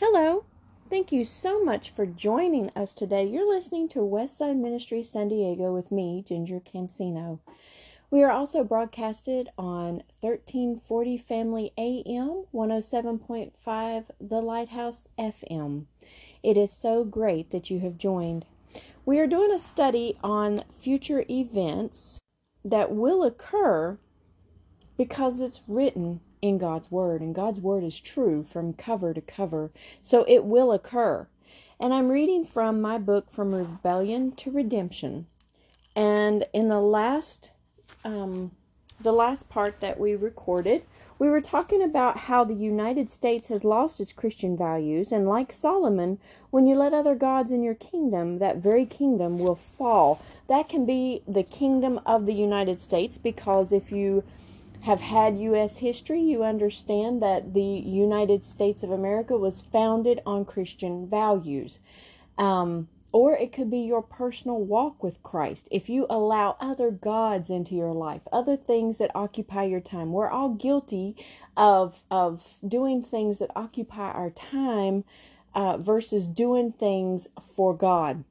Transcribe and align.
Hello. 0.00 0.44
Thank 0.88 1.10
you 1.10 1.24
so 1.24 1.64
much 1.64 1.90
for 1.90 2.06
joining 2.06 2.70
us 2.76 2.94
today. 2.94 3.24
You're 3.24 3.52
listening 3.52 3.88
to 3.88 3.98
Westside 3.98 4.56
Ministry 4.56 5.02
San 5.02 5.26
Diego 5.26 5.74
with 5.74 5.90
me, 5.90 6.22
Ginger 6.24 6.60
Cancino. 6.60 7.40
We 8.08 8.22
are 8.22 8.30
also 8.30 8.62
broadcasted 8.62 9.48
on 9.58 10.04
1340 10.20 11.18
Family 11.18 11.72
AM, 11.76 12.44
107.5 12.54 14.04
The 14.20 14.40
Lighthouse 14.40 15.08
FM. 15.18 15.86
It 16.44 16.56
is 16.56 16.72
so 16.72 17.02
great 17.02 17.50
that 17.50 17.68
you 17.68 17.80
have 17.80 17.98
joined. 17.98 18.46
We 19.04 19.18
are 19.18 19.26
doing 19.26 19.50
a 19.50 19.58
study 19.58 20.16
on 20.22 20.62
future 20.70 21.24
events 21.28 22.20
that 22.64 22.94
will 22.94 23.24
occur 23.24 23.98
because 24.96 25.40
it's 25.40 25.62
written 25.66 26.20
in 26.42 26.58
God's 26.58 26.90
Word, 26.90 27.20
and 27.20 27.34
God's 27.34 27.60
Word 27.60 27.84
is 27.84 28.00
true 28.00 28.42
from 28.42 28.72
cover 28.72 29.14
to 29.14 29.20
cover, 29.20 29.70
so 30.02 30.24
it 30.28 30.44
will 30.44 30.72
occur. 30.72 31.26
And 31.80 31.94
I'm 31.94 32.08
reading 32.08 32.44
from 32.44 32.80
my 32.80 32.98
book, 32.98 33.30
From 33.30 33.54
Rebellion 33.54 34.32
to 34.32 34.50
Redemption. 34.50 35.26
And 35.94 36.44
in 36.52 36.68
the 36.68 36.80
last, 36.80 37.52
um, 38.04 38.52
the 39.00 39.12
last 39.12 39.48
part 39.48 39.80
that 39.80 39.98
we 39.98 40.14
recorded, 40.14 40.82
we 41.18 41.28
were 41.28 41.40
talking 41.40 41.82
about 41.82 42.16
how 42.18 42.44
the 42.44 42.54
United 42.54 43.10
States 43.10 43.48
has 43.48 43.64
lost 43.64 44.00
its 44.00 44.12
Christian 44.12 44.56
values, 44.56 45.10
and 45.10 45.28
like 45.28 45.50
Solomon, 45.50 46.18
when 46.50 46.66
you 46.66 46.76
let 46.76 46.94
other 46.94 47.14
gods 47.14 47.50
in 47.50 47.62
your 47.62 47.74
kingdom, 47.74 48.38
that 48.38 48.58
very 48.58 48.86
kingdom 48.86 49.38
will 49.38 49.56
fall. 49.56 50.22
That 50.46 50.68
can 50.68 50.86
be 50.86 51.22
the 51.26 51.42
kingdom 51.42 52.00
of 52.06 52.26
the 52.26 52.34
United 52.34 52.80
States 52.80 53.18
because 53.18 53.72
if 53.72 53.90
you 53.90 54.22
have 54.82 55.00
had 55.00 55.38
U.S. 55.38 55.78
history, 55.78 56.20
you 56.20 56.44
understand 56.44 57.20
that 57.22 57.54
the 57.54 57.60
United 57.62 58.44
States 58.44 58.82
of 58.82 58.90
America 58.90 59.36
was 59.36 59.62
founded 59.62 60.20
on 60.24 60.44
Christian 60.44 61.08
values. 61.08 61.78
Um, 62.36 62.88
or 63.12 63.36
it 63.36 63.52
could 63.52 63.70
be 63.70 63.80
your 63.80 64.02
personal 64.02 64.58
walk 64.58 65.02
with 65.02 65.22
Christ. 65.22 65.68
If 65.70 65.88
you 65.88 66.06
allow 66.10 66.56
other 66.60 66.90
gods 66.90 67.48
into 67.48 67.74
your 67.74 67.92
life, 67.92 68.20
other 68.30 68.56
things 68.56 68.98
that 68.98 69.10
occupy 69.14 69.64
your 69.64 69.80
time, 69.80 70.12
we're 70.12 70.28
all 70.28 70.50
guilty 70.50 71.16
of 71.56 72.02
of 72.10 72.58
doing 72.66 73.02
things 73.02 73.38
that 73.38 73.50
occupy 73.56 74.10
our 74.10 74.30
time 74.30 75.04
uh, 75.54 75.78
versus 75.78 76.28
doing 76.28 76.70
things 76.72 77.28
for 77.40 77.74
God. 77.74 78.24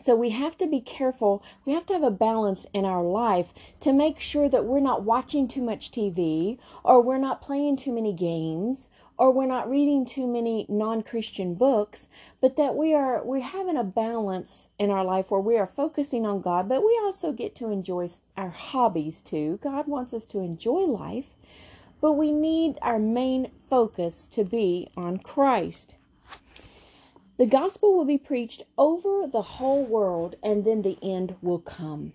So 0.00 0.14
we 0.14 0.30
have 0.30 0.56
to 0.58 0.66
be 0.66 0.80
careful. 0.80 1.42
We 1.64 1.72
have 1.72 1.86
to 1.86 1.94
have 1.94 2.02
a 2.02 2.10
balance 2.10 2.66
in 2.72 2.84
our 2.84 3.02
life 3.02 3.52
to 3.80 3.92
make 3.92 4.20
sure 4.20 4.48
that 4.48 4.64
we're 4.64 4.80
not 4.80 5.02
watching 5.02 5.48
too 5.48 5.62
much 5.62 5.90
TV 5.90 6.58
or 6.84 7.02
we're 7.02 7.18
not 7.18 7.42
playing 7.42 7.76
too 7.76 7.92
many 7.92 8.12
games 8.12 8.88
or 9.18 9.32
we're 9.32 9.46
not 9.46 9.68
reading 9.68 10.06
too 10.06 10.28
many 10.28 10.64
non-Christian 10.68 11.54
books, 11.54 12.08
but 12.40 12.56
that 12.56 12.76
we 12.76 12.94
are 12.94 13.22
we're 13.24 13.40
having 13.40 13.76
a 13.76 13.82
balance 13.82 14.68
in 14.78 14.90
our 14.90 15.04
life 15.04 15.30
where 15.30 15.40
we 15.40 15.56
are 15.56 15.66
focusing 15.66 16.24
on 16.24 16.40
God, 16.40 16.68
but 16.68 16.84
we 16.84 16.98
also 17.02 17.32
get 17.32 17.56
to 17.56 17.70
enjoy 17.70 18.08
our 18.36 18.50
hobbies 18.50 19.20
too. 19.20 19.58
God 19.60 19.88
wants 19.88 20.14
us 20.14 20.24
to 20.26 20.38
enjoy 20.38 20.82
life, 20.82 21.34
but 22.00 22.12
we 22.12 22.30
need 22.30 22.78
our 22.80 23.00
main 23.00 23.50
focus 23.68 24.28
to 24.28 24.44
be 24.44 24.88
on 24.96 25.18
Christ. 25.18 25.96
The 27.38 27.46
gospel 27.46 27.96
will 27.96 28.04
be 28.04 28.18
preached 28.18 28.64
over 28.76 29.24
the 29.28 29.42
whole 29.42 29.84
world, 29.84 30.34
and 30.42 30.64
then 30.64 30.82
the 30.82 30.98
end 31.00 31.36
will 31.40 31.60
come. 31.60 32.12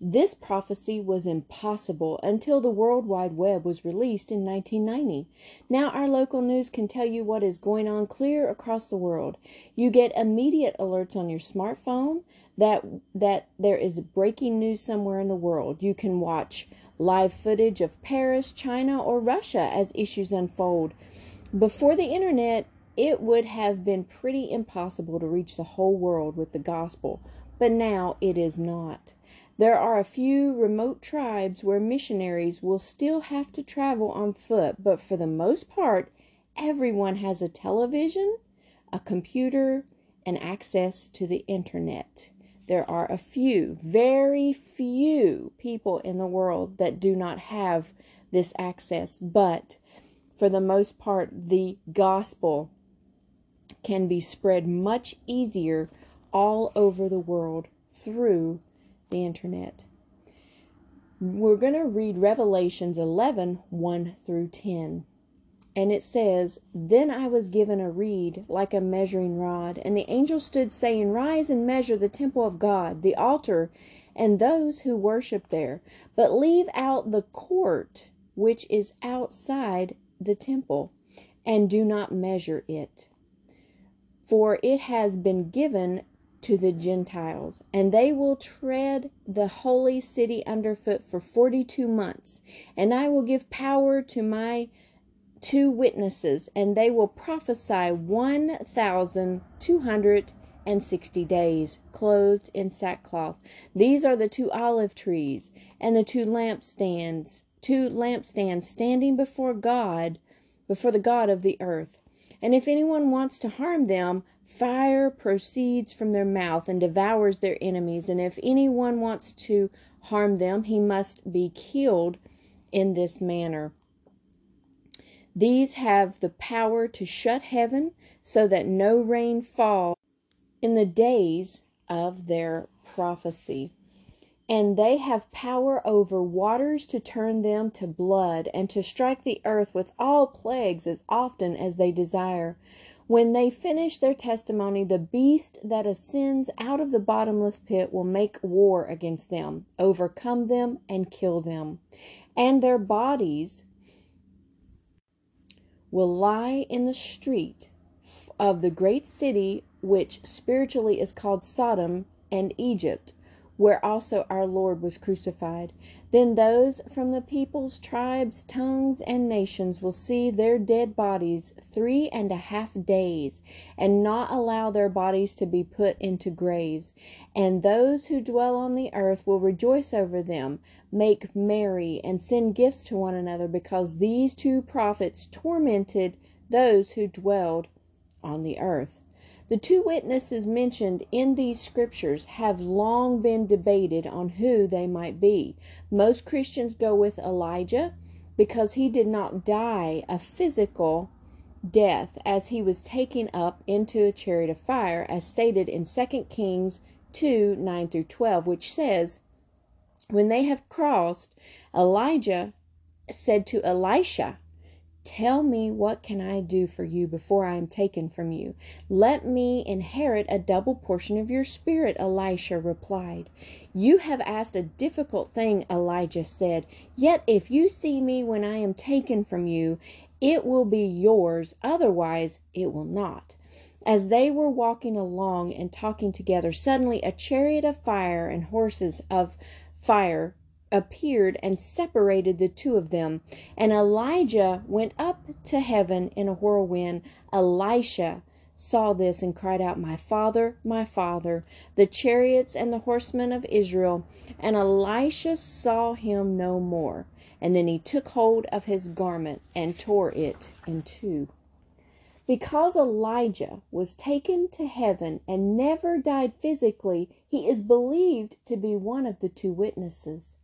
This 0.00 0.32
prophecy 0.32 1.00
was 1.00 1.26
impossible 1.26 2.18
until 2.22 2.62
the 2.62 2.70
World 2.70 3.04
Wide 3.04 3.36
Web 3.36 3.66
was 3.66 3.84
released 3.84 4.32
in 4.32 4.42
1990. 4.42 5.28
Now, 5.68 5.90
our 5.90 6.08
local 6.08 6.40
news 6.40 6.70
can 6.70 6.88
tell 6.88 7.04
you 7.04 7.24
what 7.24 7.42
is 7.42 7.58
going 7.58 7.86
on 7.86 8.06
clear 8.06 8.48
across 8.48 8.88
the 8.88 8.96
world. 8.96 9.36
You 9.76 9.90
get 9.90 10.16
immediate 10.16 10.76
alerts 10.80 11.14
on 11.14 11.28
your 11.28 11.40
smartphone 11.40 12.22
that, 12.56 12.84
that 13.14 13.48
there 13.58 13.76
is 13.76 14.00
breaking 14.00 14.58
news 14.58 14.80
somewhere 14.80 15.20
in 15.20 15.28
the 15.28 15.34
world. 15.36 15.82
You 15.82 15.94
can 15.94 16.20
watch 16.20 16.66
live 16.98 17.34
footage 17.34 17.82
of 17.82 18.02
Paris, 18.02 18.50
China, 18.52 19.02
or 19.02 19.20
Russia 19.20 19.70
as 19.72 19.92
issues 19.94 20.32
unfold. 20.32 20.94
Before 21.56 21.94
the 21.94 22.06
internet, 22.06 22.66
it 22.96 23.20
would 23.20 23.44
have 23.44 23.84
been 23.84 24.04
pretty 24.04 24.50
impossible 24.50 25.18
to 25.20 25.26
reach 25.26 25.56
the 25.56 25.64
whole 25.64 25.96
world 25.96 26.36
with 26.36 26.52
the 26.52 26.58
gospel, 26.58 27.22
but 27.58 27.70
now 27.70 28.16
it 28.20 28.38
is 28.38 28.58
not. 28.58 29.14
There 29.56 29.78
are 29.78 29.98
a 29.98 30.04
few 30.04 30.52
remote 30.52 31.00
tribes 31.00 31.62
where 31.62 31.78
missionaries 31.78 32.62
will 32.62 32.78
still 32.78 33.20
have 33.20 33.52
to 33.52 33.62
travel 33.62 34.10
on 34.10 34.32
foot, 34.32 34.82
but 34.82 35.00
for 35.00 35.16
the 35.16 35.26
most 35.26 35.68
part, 35.68 36.12
everyone 36.56 37.16
has 37.16 37.40
a 37.40 37.48
television, 37.48 38.38
a 38.92 38.98
computer, 38.98 39.84
and 40.26 40.42
access 40.42 41.08
to 41.10 41.26
the 41.26 41.44
internet. 41.46 42.30
There 42.66 42.88
are 42.90 43.10
a 43.10 43.18
few, 43.18 43.76
very 43.80 44.52
few 44.52 45.52
people 45.58 45.98
in 45.98 46.18
the 46.18 46.26
world 46.26 46.78
that 46.78 46.98
do 46.98 47.14
not 47.14 47.38
have 47.38 47.92
this 48.32 48.52
access, 48.58 49.18
but 49.18 49.76
for 50.34 50.48
the 50.48 50.60
most 50.60 50.98
part, 50.98 51.30
the 51.48 51.78
gospel 51.92 52.70
can 53.84 54.08
be 54.08 54.18
spread 54.18 54.66
much 54.66 55.14
easier 55.26 55.88
all 56.32 56.72
over 56.74 57.08
the 57.08 57.18
world 57.18 57.68
through 57.90 58.60
the 59.10 59.24
internet. 59.24 59.84
We're 61.20 61.56
going 61.56 61.74
to 61.74 61.84
read 61.84 62.18
Revelations 62.18 62.98
11 62.98 63.60
1 63.70 64.16
through 64.26 64.48
10. 64.48 65.04
And 65.76 65.90
it 65.90 66.02
says, 66.02 66.60
Then 66.74 67.10
I 67.10 67.26
was 67.26 67.48
given 67.48 67.80
a 67.80 67.90
reed 67.90 68.44
like 68.48 68.74
a 68.74 68.80
measuring 68.80 69.38
rod, 69.38 69.78
and 69.84 69.96
the 69.96 70.08
angel 70.08 70.38
stood 70.38 70.72
saying, 70.72 71.10
Rise 71.10 71.50
and 71.50 71.66
measure 71.66 71.96
the 71.96 72.08
temple 72.08 72.46
of 72.46 72.58
God, 72.58 73.02
the 73.02 73.14
altar, 73.14 73.70
and 74.14 74.38
those 74.38 74.80
who 74.80 74.96
worship 74.96 75.48
there, 75.48 75.80
but 76.14 76.32
leave 76.32 76.66
out 76.74 77.10
the 77.10 77.22
court 77.22 78.10
which 78.36 78.66
is 78.68 78.92
outside 79.02 79.94
the 80.20 80.34
temple, 80.34 80.92
and 81.46 81.70
do 81.70 81.84
not 81.84 82.12
measure 82.12 82.64
it 82.66 83.08
for 84.24 84.58
it 84.62 84.80
has 84.80 85.16
been 85.16 85.50
given 85.50 86.02
to 86.40 86.58
the 86.58 86.72
Gentiles, 86.72 87.62
and 87.72 87.90
they 87.90 88.12
will 88.12 88.36
tread 88.36 89.10
the 89.26 89.48
holy 89.48 90.00
city 90.00 90.44
underfoot 90.46 91.02
for 91.02 91.18
forty 91.18 91.64
two 91.64 91.88
months. 91.88 92.42
And 92.76 92.92
I 92.92 93.08
will 93.08 93.22
give 93.22 93.48
power 93.48 94.02
to 94.02 94.22
my 94.22 94.68
two 95.40 95.70
witnesses, 95.70 96.48
and 96.54 96.76
they 96.76 96.90
will 96.90 97.08
prophesy 97.08 97.92
one 97.92 98.58
thousand 98.64 99.40
two 99.58 99.80
hundred 99.80 100.32
and 100.66 100.82
sixty 100.82 101.24
days, 101.24 101.78
clothed 101.92 102.50
in 102.54 102.70
sackcloth. 102.70 103.36
These 103.74 104.04
are 104.04 104.16
the 104.16 104.28
two 104.28 104.50
olive 104.50 104.94
trees 104.94 105.50
and 105.80 105.94
the 105.94 106.04
two 106.04 106.24
lampstands, 106.26 107.42
two 107.60 107.88
lampstands 107.90 108.64
standing 108.64 109.16
before 109.16 109.54
God, 109.54 110.18
before 110.66 110.90
the 110.90 110.98
God 110.98 111.28
of 111.28 111.42
the 111.42 111.58
earth. 111.60 111.98
And 112.44 112.54
if 112.54 112.68
anyone 112.68 113.10
wants 113.10 113.38
to 113.38 113.48
harm 113.48 113.86
them, 113.86 114.22
fire 114.42 115.08
proceeds 115.08 115.94
from 115.94 116.12
their 116.12 116.26
mouth 116.26 116.68
and 116.68 116.78
devours 116.78 117.38
their 117.38 117.56
enemies. 117.62 118.10
And 118.10 118.20
if 118.20 118.38
anyone 118.42 119.00
wants 119.00 119.32
to 119.32 119.70
harm 120.02 120.36
them, 120.36 120.64
he 120.64 120.78
must 120.78 121.32
be 121.32 121.50
killed 121.54 122.18
in 122.70 122.92
this 122.92 123.18
manner. 123.18 123.72
These 125.34 125.74
have 125.74 126.20
the 126.20 126.28
power 126.28 126.86
to 126.86 127.06
shut 127.06 127.44
heaven 127.44 127.92
so 128.22 128.46
that 128.46 128.66
no 128.66 129.00
rain 129.00 129.40
falls 129.40 129.96
in 130.60 130.74
the 130.74 130.84
days 130.84 131.62
of 131.88 132.26
their 132.26 132.68
prophecy 132.84 133.72
and 134.48 134.76
they 134.76 134.98
have 134.98 135.32
power 135.32 135.86
over 135.86 136.22
waters 136.22 136.86
to 136.86 137.00
turn 137.00 137.42
them 137.42 137.70
to 137.70 137.86
blood, 137.86 138.48
and 138.52 138.68
to 138.68 138.82
strike 138.82 139.24
the 139.24 139.40
earth 139.44 139.74
with 139.74 139.92
all 139.98 140.26
plagues 140.26 140.86
as 140.86 141.02
often 141.08 141.56
as 141.56 141.76
they 141.76 141.90
desire. 141.90 142.56
When 143.06 143.32
they 143.32 143.50
finish 143.50 143.98
their 143.98 144.14
testimony, 144.14 144.84
the 144.84 144.98
beast 144.98 145.58
that 145.64 145.86
ascends 145.86 146.50
out 146.58 146.80
of 146.80 146.90
the 146.90 146.98
bottomless 146.98 147.58
pit 147.58 147.92
will 147.92 148.04
make 148.04 148.36
war 148.42 148.84
against 148.84 149.30
them, 149.30 149.64
overcome 149.78 150.48
them, 150.48 150.78
and 150.88 151.10
kill 151.10 151.40
them. 151.40 151.80
And 152.36 152.62
their 152.62 152.78
bodies 152.78 153.64
will 155.90 156.14
lie 156.14 156.66
in 156.68 156.84
the 156.84 156.94
street 156.94 157.70
of 158.38 158.60
the 158.60 158.70
great 158.70 159.06
city, 159.06 159.64
which 159.80 160.20
spiritually 160.24 161.00
is 161.00 161.12
called 161.12 161.44
Sodom 161.44 162.04
and 162.30 162.52
Egypt 162.58 163.13
where 163.56 163.84
also 163.84 164.26
our 164.28 164.46
Lord 164.46 164.82
was 164.82 164.98
crucified. 164.98 165.72
Then 166.10 166.34
those 166.34 166.80
from 166.92 167.12
the 167.12 167.20
peoples, 167.20 167.78
tribes, 167.78 168.42
tongues, 168.42 169.00
and 169.00 169.28
nations 169.28 169.80
will 169.80 169.92
see 169.92 170.30
their 170.30 170.58
dead 170.58 170.96
bodies 170.96 171.52
three 171.72 172.08
and 172.08 172.32
a 172.32 172.36
half 172.36 172.72
days, 172.84 173.40
and 173.78 174.02
not 174.02 174.30
allow 174.30 174.70
their 174.70 174.88
bodies 174.88 175.34
to 175.36 175.46
be 175.46 175.62
put 175.62 175.96
into 176.00 176.30
graves. 176.30 176.92
And 177.34 177.62
those 177.62 178.06
who 178.06 178.20
dwell 178.20 178.56
on 178.56 178.72
the 178.72 178.92
earth 178.92 179.26
will 179.26 179.40
rejoice 179.40 179.94
over 179.94 180.22
them, 180.22 180.60
make 180.90 181.34
merry, 181.34 182.00
and 182.02 182.20
send 182.20 182.54
gifts 182.54 182.84
to 182.84 182.96
one 182.96 183.14
another, 183.14 183.48
because 183.48 183.98
these 183.98 184.34
two 184.34 184.62
prophets 184.62 185.26
tormented 185.30 186.16
those 186.50 186.92
who 186.92 187.06
dwelled 187.06 187.68
on 188.22 188.42
the 188.42 188.58
earth. 188.58 189.04
The 189.48 189.56
two 189.58 189.82
witnesses 189.84 190.46
mentioned 190.46 191.04
in 191.12 191.34
these 191.34 191.60
scriptures 191.60 192.24
have 192.24 192.60
long 192.60 193.20
been 193.20 193.46
debated 193.46 194.06
on 194.06 194.30
who 194.30 194.66
they 194.66 194.86
might 194.86 195.20
be. 195.20 195.54
Most 195.90 196.24
Christians 196.24 196.74
go 196.74 196.94
with 196.94 197.18
Elijah 197.18 197.94
because 198.38 198.72
he 198.72 198.88
did 198.88 199.06
not 199.06 199.44
die 199.44 200.02
a 200.08 200.18
physical 200.18 201.10
death 201.68 202.16
as 202.24 202.48
he 202.48 202.62
was 202.62 202.80
taken 202.80 203.28
up 203.34 203.62
into 203.66 204.04
a 204.04 204.12
chariot 204.12 204.50
of 204.50 204.58
fire, 204.58 205.06
as 205.08 205.26
stated 205.26 205.68
in 205.68 205.84
2 205.84 206.24
Kings 206.30 206.80
2 207.12 207.56
9 207.56 207.88
through 207.88 208.04
12, 208.04 208.46
which 208.46 208.72
says, 208.72 209.20
When 210.08 210.28
they 210.28 210.44
have 210.44 210.68
crossed, 210.68 211.34
Elijah 211.74 212.54
said 213.10 213.46
to 213.48 213.62
Elisha, 213.62 214.38
Tell 215.04 215.42
me 215.42 215.70
what 215.70 216.02
can 216.02 216.22
I 216.22 216.40
do 216.40 216.66
for 216.66 216.82
you 216.82 217.06
before 217.06 217.44
I 217.44 217.56
am 217.56 217.66
taken 217.66 218.08
from 218.08 218.32
you. 218.32 218.54
Let 218.88 219.26
me 219.26 219.62
inherit 219.66 220.24
a 220.30 220.38
double 220.38 220.74
portion 220.74 221.18
of 221.18 221.30
your 221.30 221.44
spirit, 221.44 221.96
Elisha 221.98 222.58
replied. 222.58 223.28
You 223.74 223.98
have 223.98 224.22
asked 224.22 224.56
a 224.56 224.62
difficult 224.62 225.34
thing, 225.34 225.66
Elijah 225.70 226.24
said. 226.24 226.66
Yet 226.96 227.22
if 227.26 227.50
you 227.50 227.68
see 227.68 228.00
me 228.00 228.24
when 228.24 228.44
I 228.44 228.56
am 228.56 228.72
taken 228.72 229.24
from 229.24 229.46
you, 229.46 229.78
it 230.22 230.46
will 230.46 230.64
be 230.64 230.86
yours, 230.86 231.54
otherwise 231.62 232.40
it 232.54 232.72
will 232.72 232.86
not. 232.86 233.34
As 233.84 234.08
they 234.08 234.30
were 234.30 234.48
walking 234.48 234.96
along 234.96 235.52
and 235.52 235.70
talking 235.70 236.12
together, 236.12 236.50
suddenly 236.50 237.02
a 237.02 237.12
chariot 237.12 237.66
of 237.66 237.76
fire 237.76 238.26
and 238.26 238.44
horses 238.44 239.02
of 239.10 239.36
fire 239.74 240.34
appeared 240.74 241.38
and 241.42 241.58
separated 241.58 242.38
the 242.38 242.48
two 242.48 242.76
of 242.76 242.90
them. 242.90 243.20
And 243.56 243.72
Elijah 243.72 244.62
went 244.66 244.92
up 244.98 245.24
to 245.44 245.60
heaven 245.60 246.08
in 246.08 246.28
a 246.28 246.34
whirlwind. 246.34 247.02
Elisha 247.32 248.22
saw 248.56 248.92
this 248.92 249.22
and 249.22 249.34
cried 249.34 249.60
out, 249.60 249.78
My 249.78 249.96
father, 249.96 250.56
my 250.64 250.84
father, 250.84 251.44
the 251.76 251.86
chariots 251.86 252.54
and 252.54 252.72
the 252.72 252.80
horsemen 252.80 253.32
of 253.32 253.46
Israel. 253.48 254.06
And 254.38 254.56
Elisha 254.56 255.36
saw 255.36 255.94
him 255.94 256.36
no 256.36 256.60
more. 256.60 257.06
And 257.40 257.54
then 257.54 257.68
he 257.68 257.78
took 257.78 258.08
hold 258.08 258.46
of 258.46 258.64
his 258.64 258.88
garment 258.88 259.42
and 259.54 259.78
tore 259.78 260.12
it 260.12 260.54
in 260.66 260.82
two. 260.82 261.28
Because 262.26 262.74
Elijah 262.74 263.60
was 263.70 263.92
taken 263.92 264.48
to 264.52 264.66
heaven 264.66 265.20
and 265.28 265.56
never 265.56 265.98
died 265.98 266.32
physically, 266.40 267.08
he 267.28 267.48
is 267.48 267.60
believed 267.60 268.36
to 268.46 268.56
be 268.56 268.74
one 268.74 269.04
of 269.04 269.18
the 269.18 269.28
two 269.28 269.52
witnesses. 269.52 270.36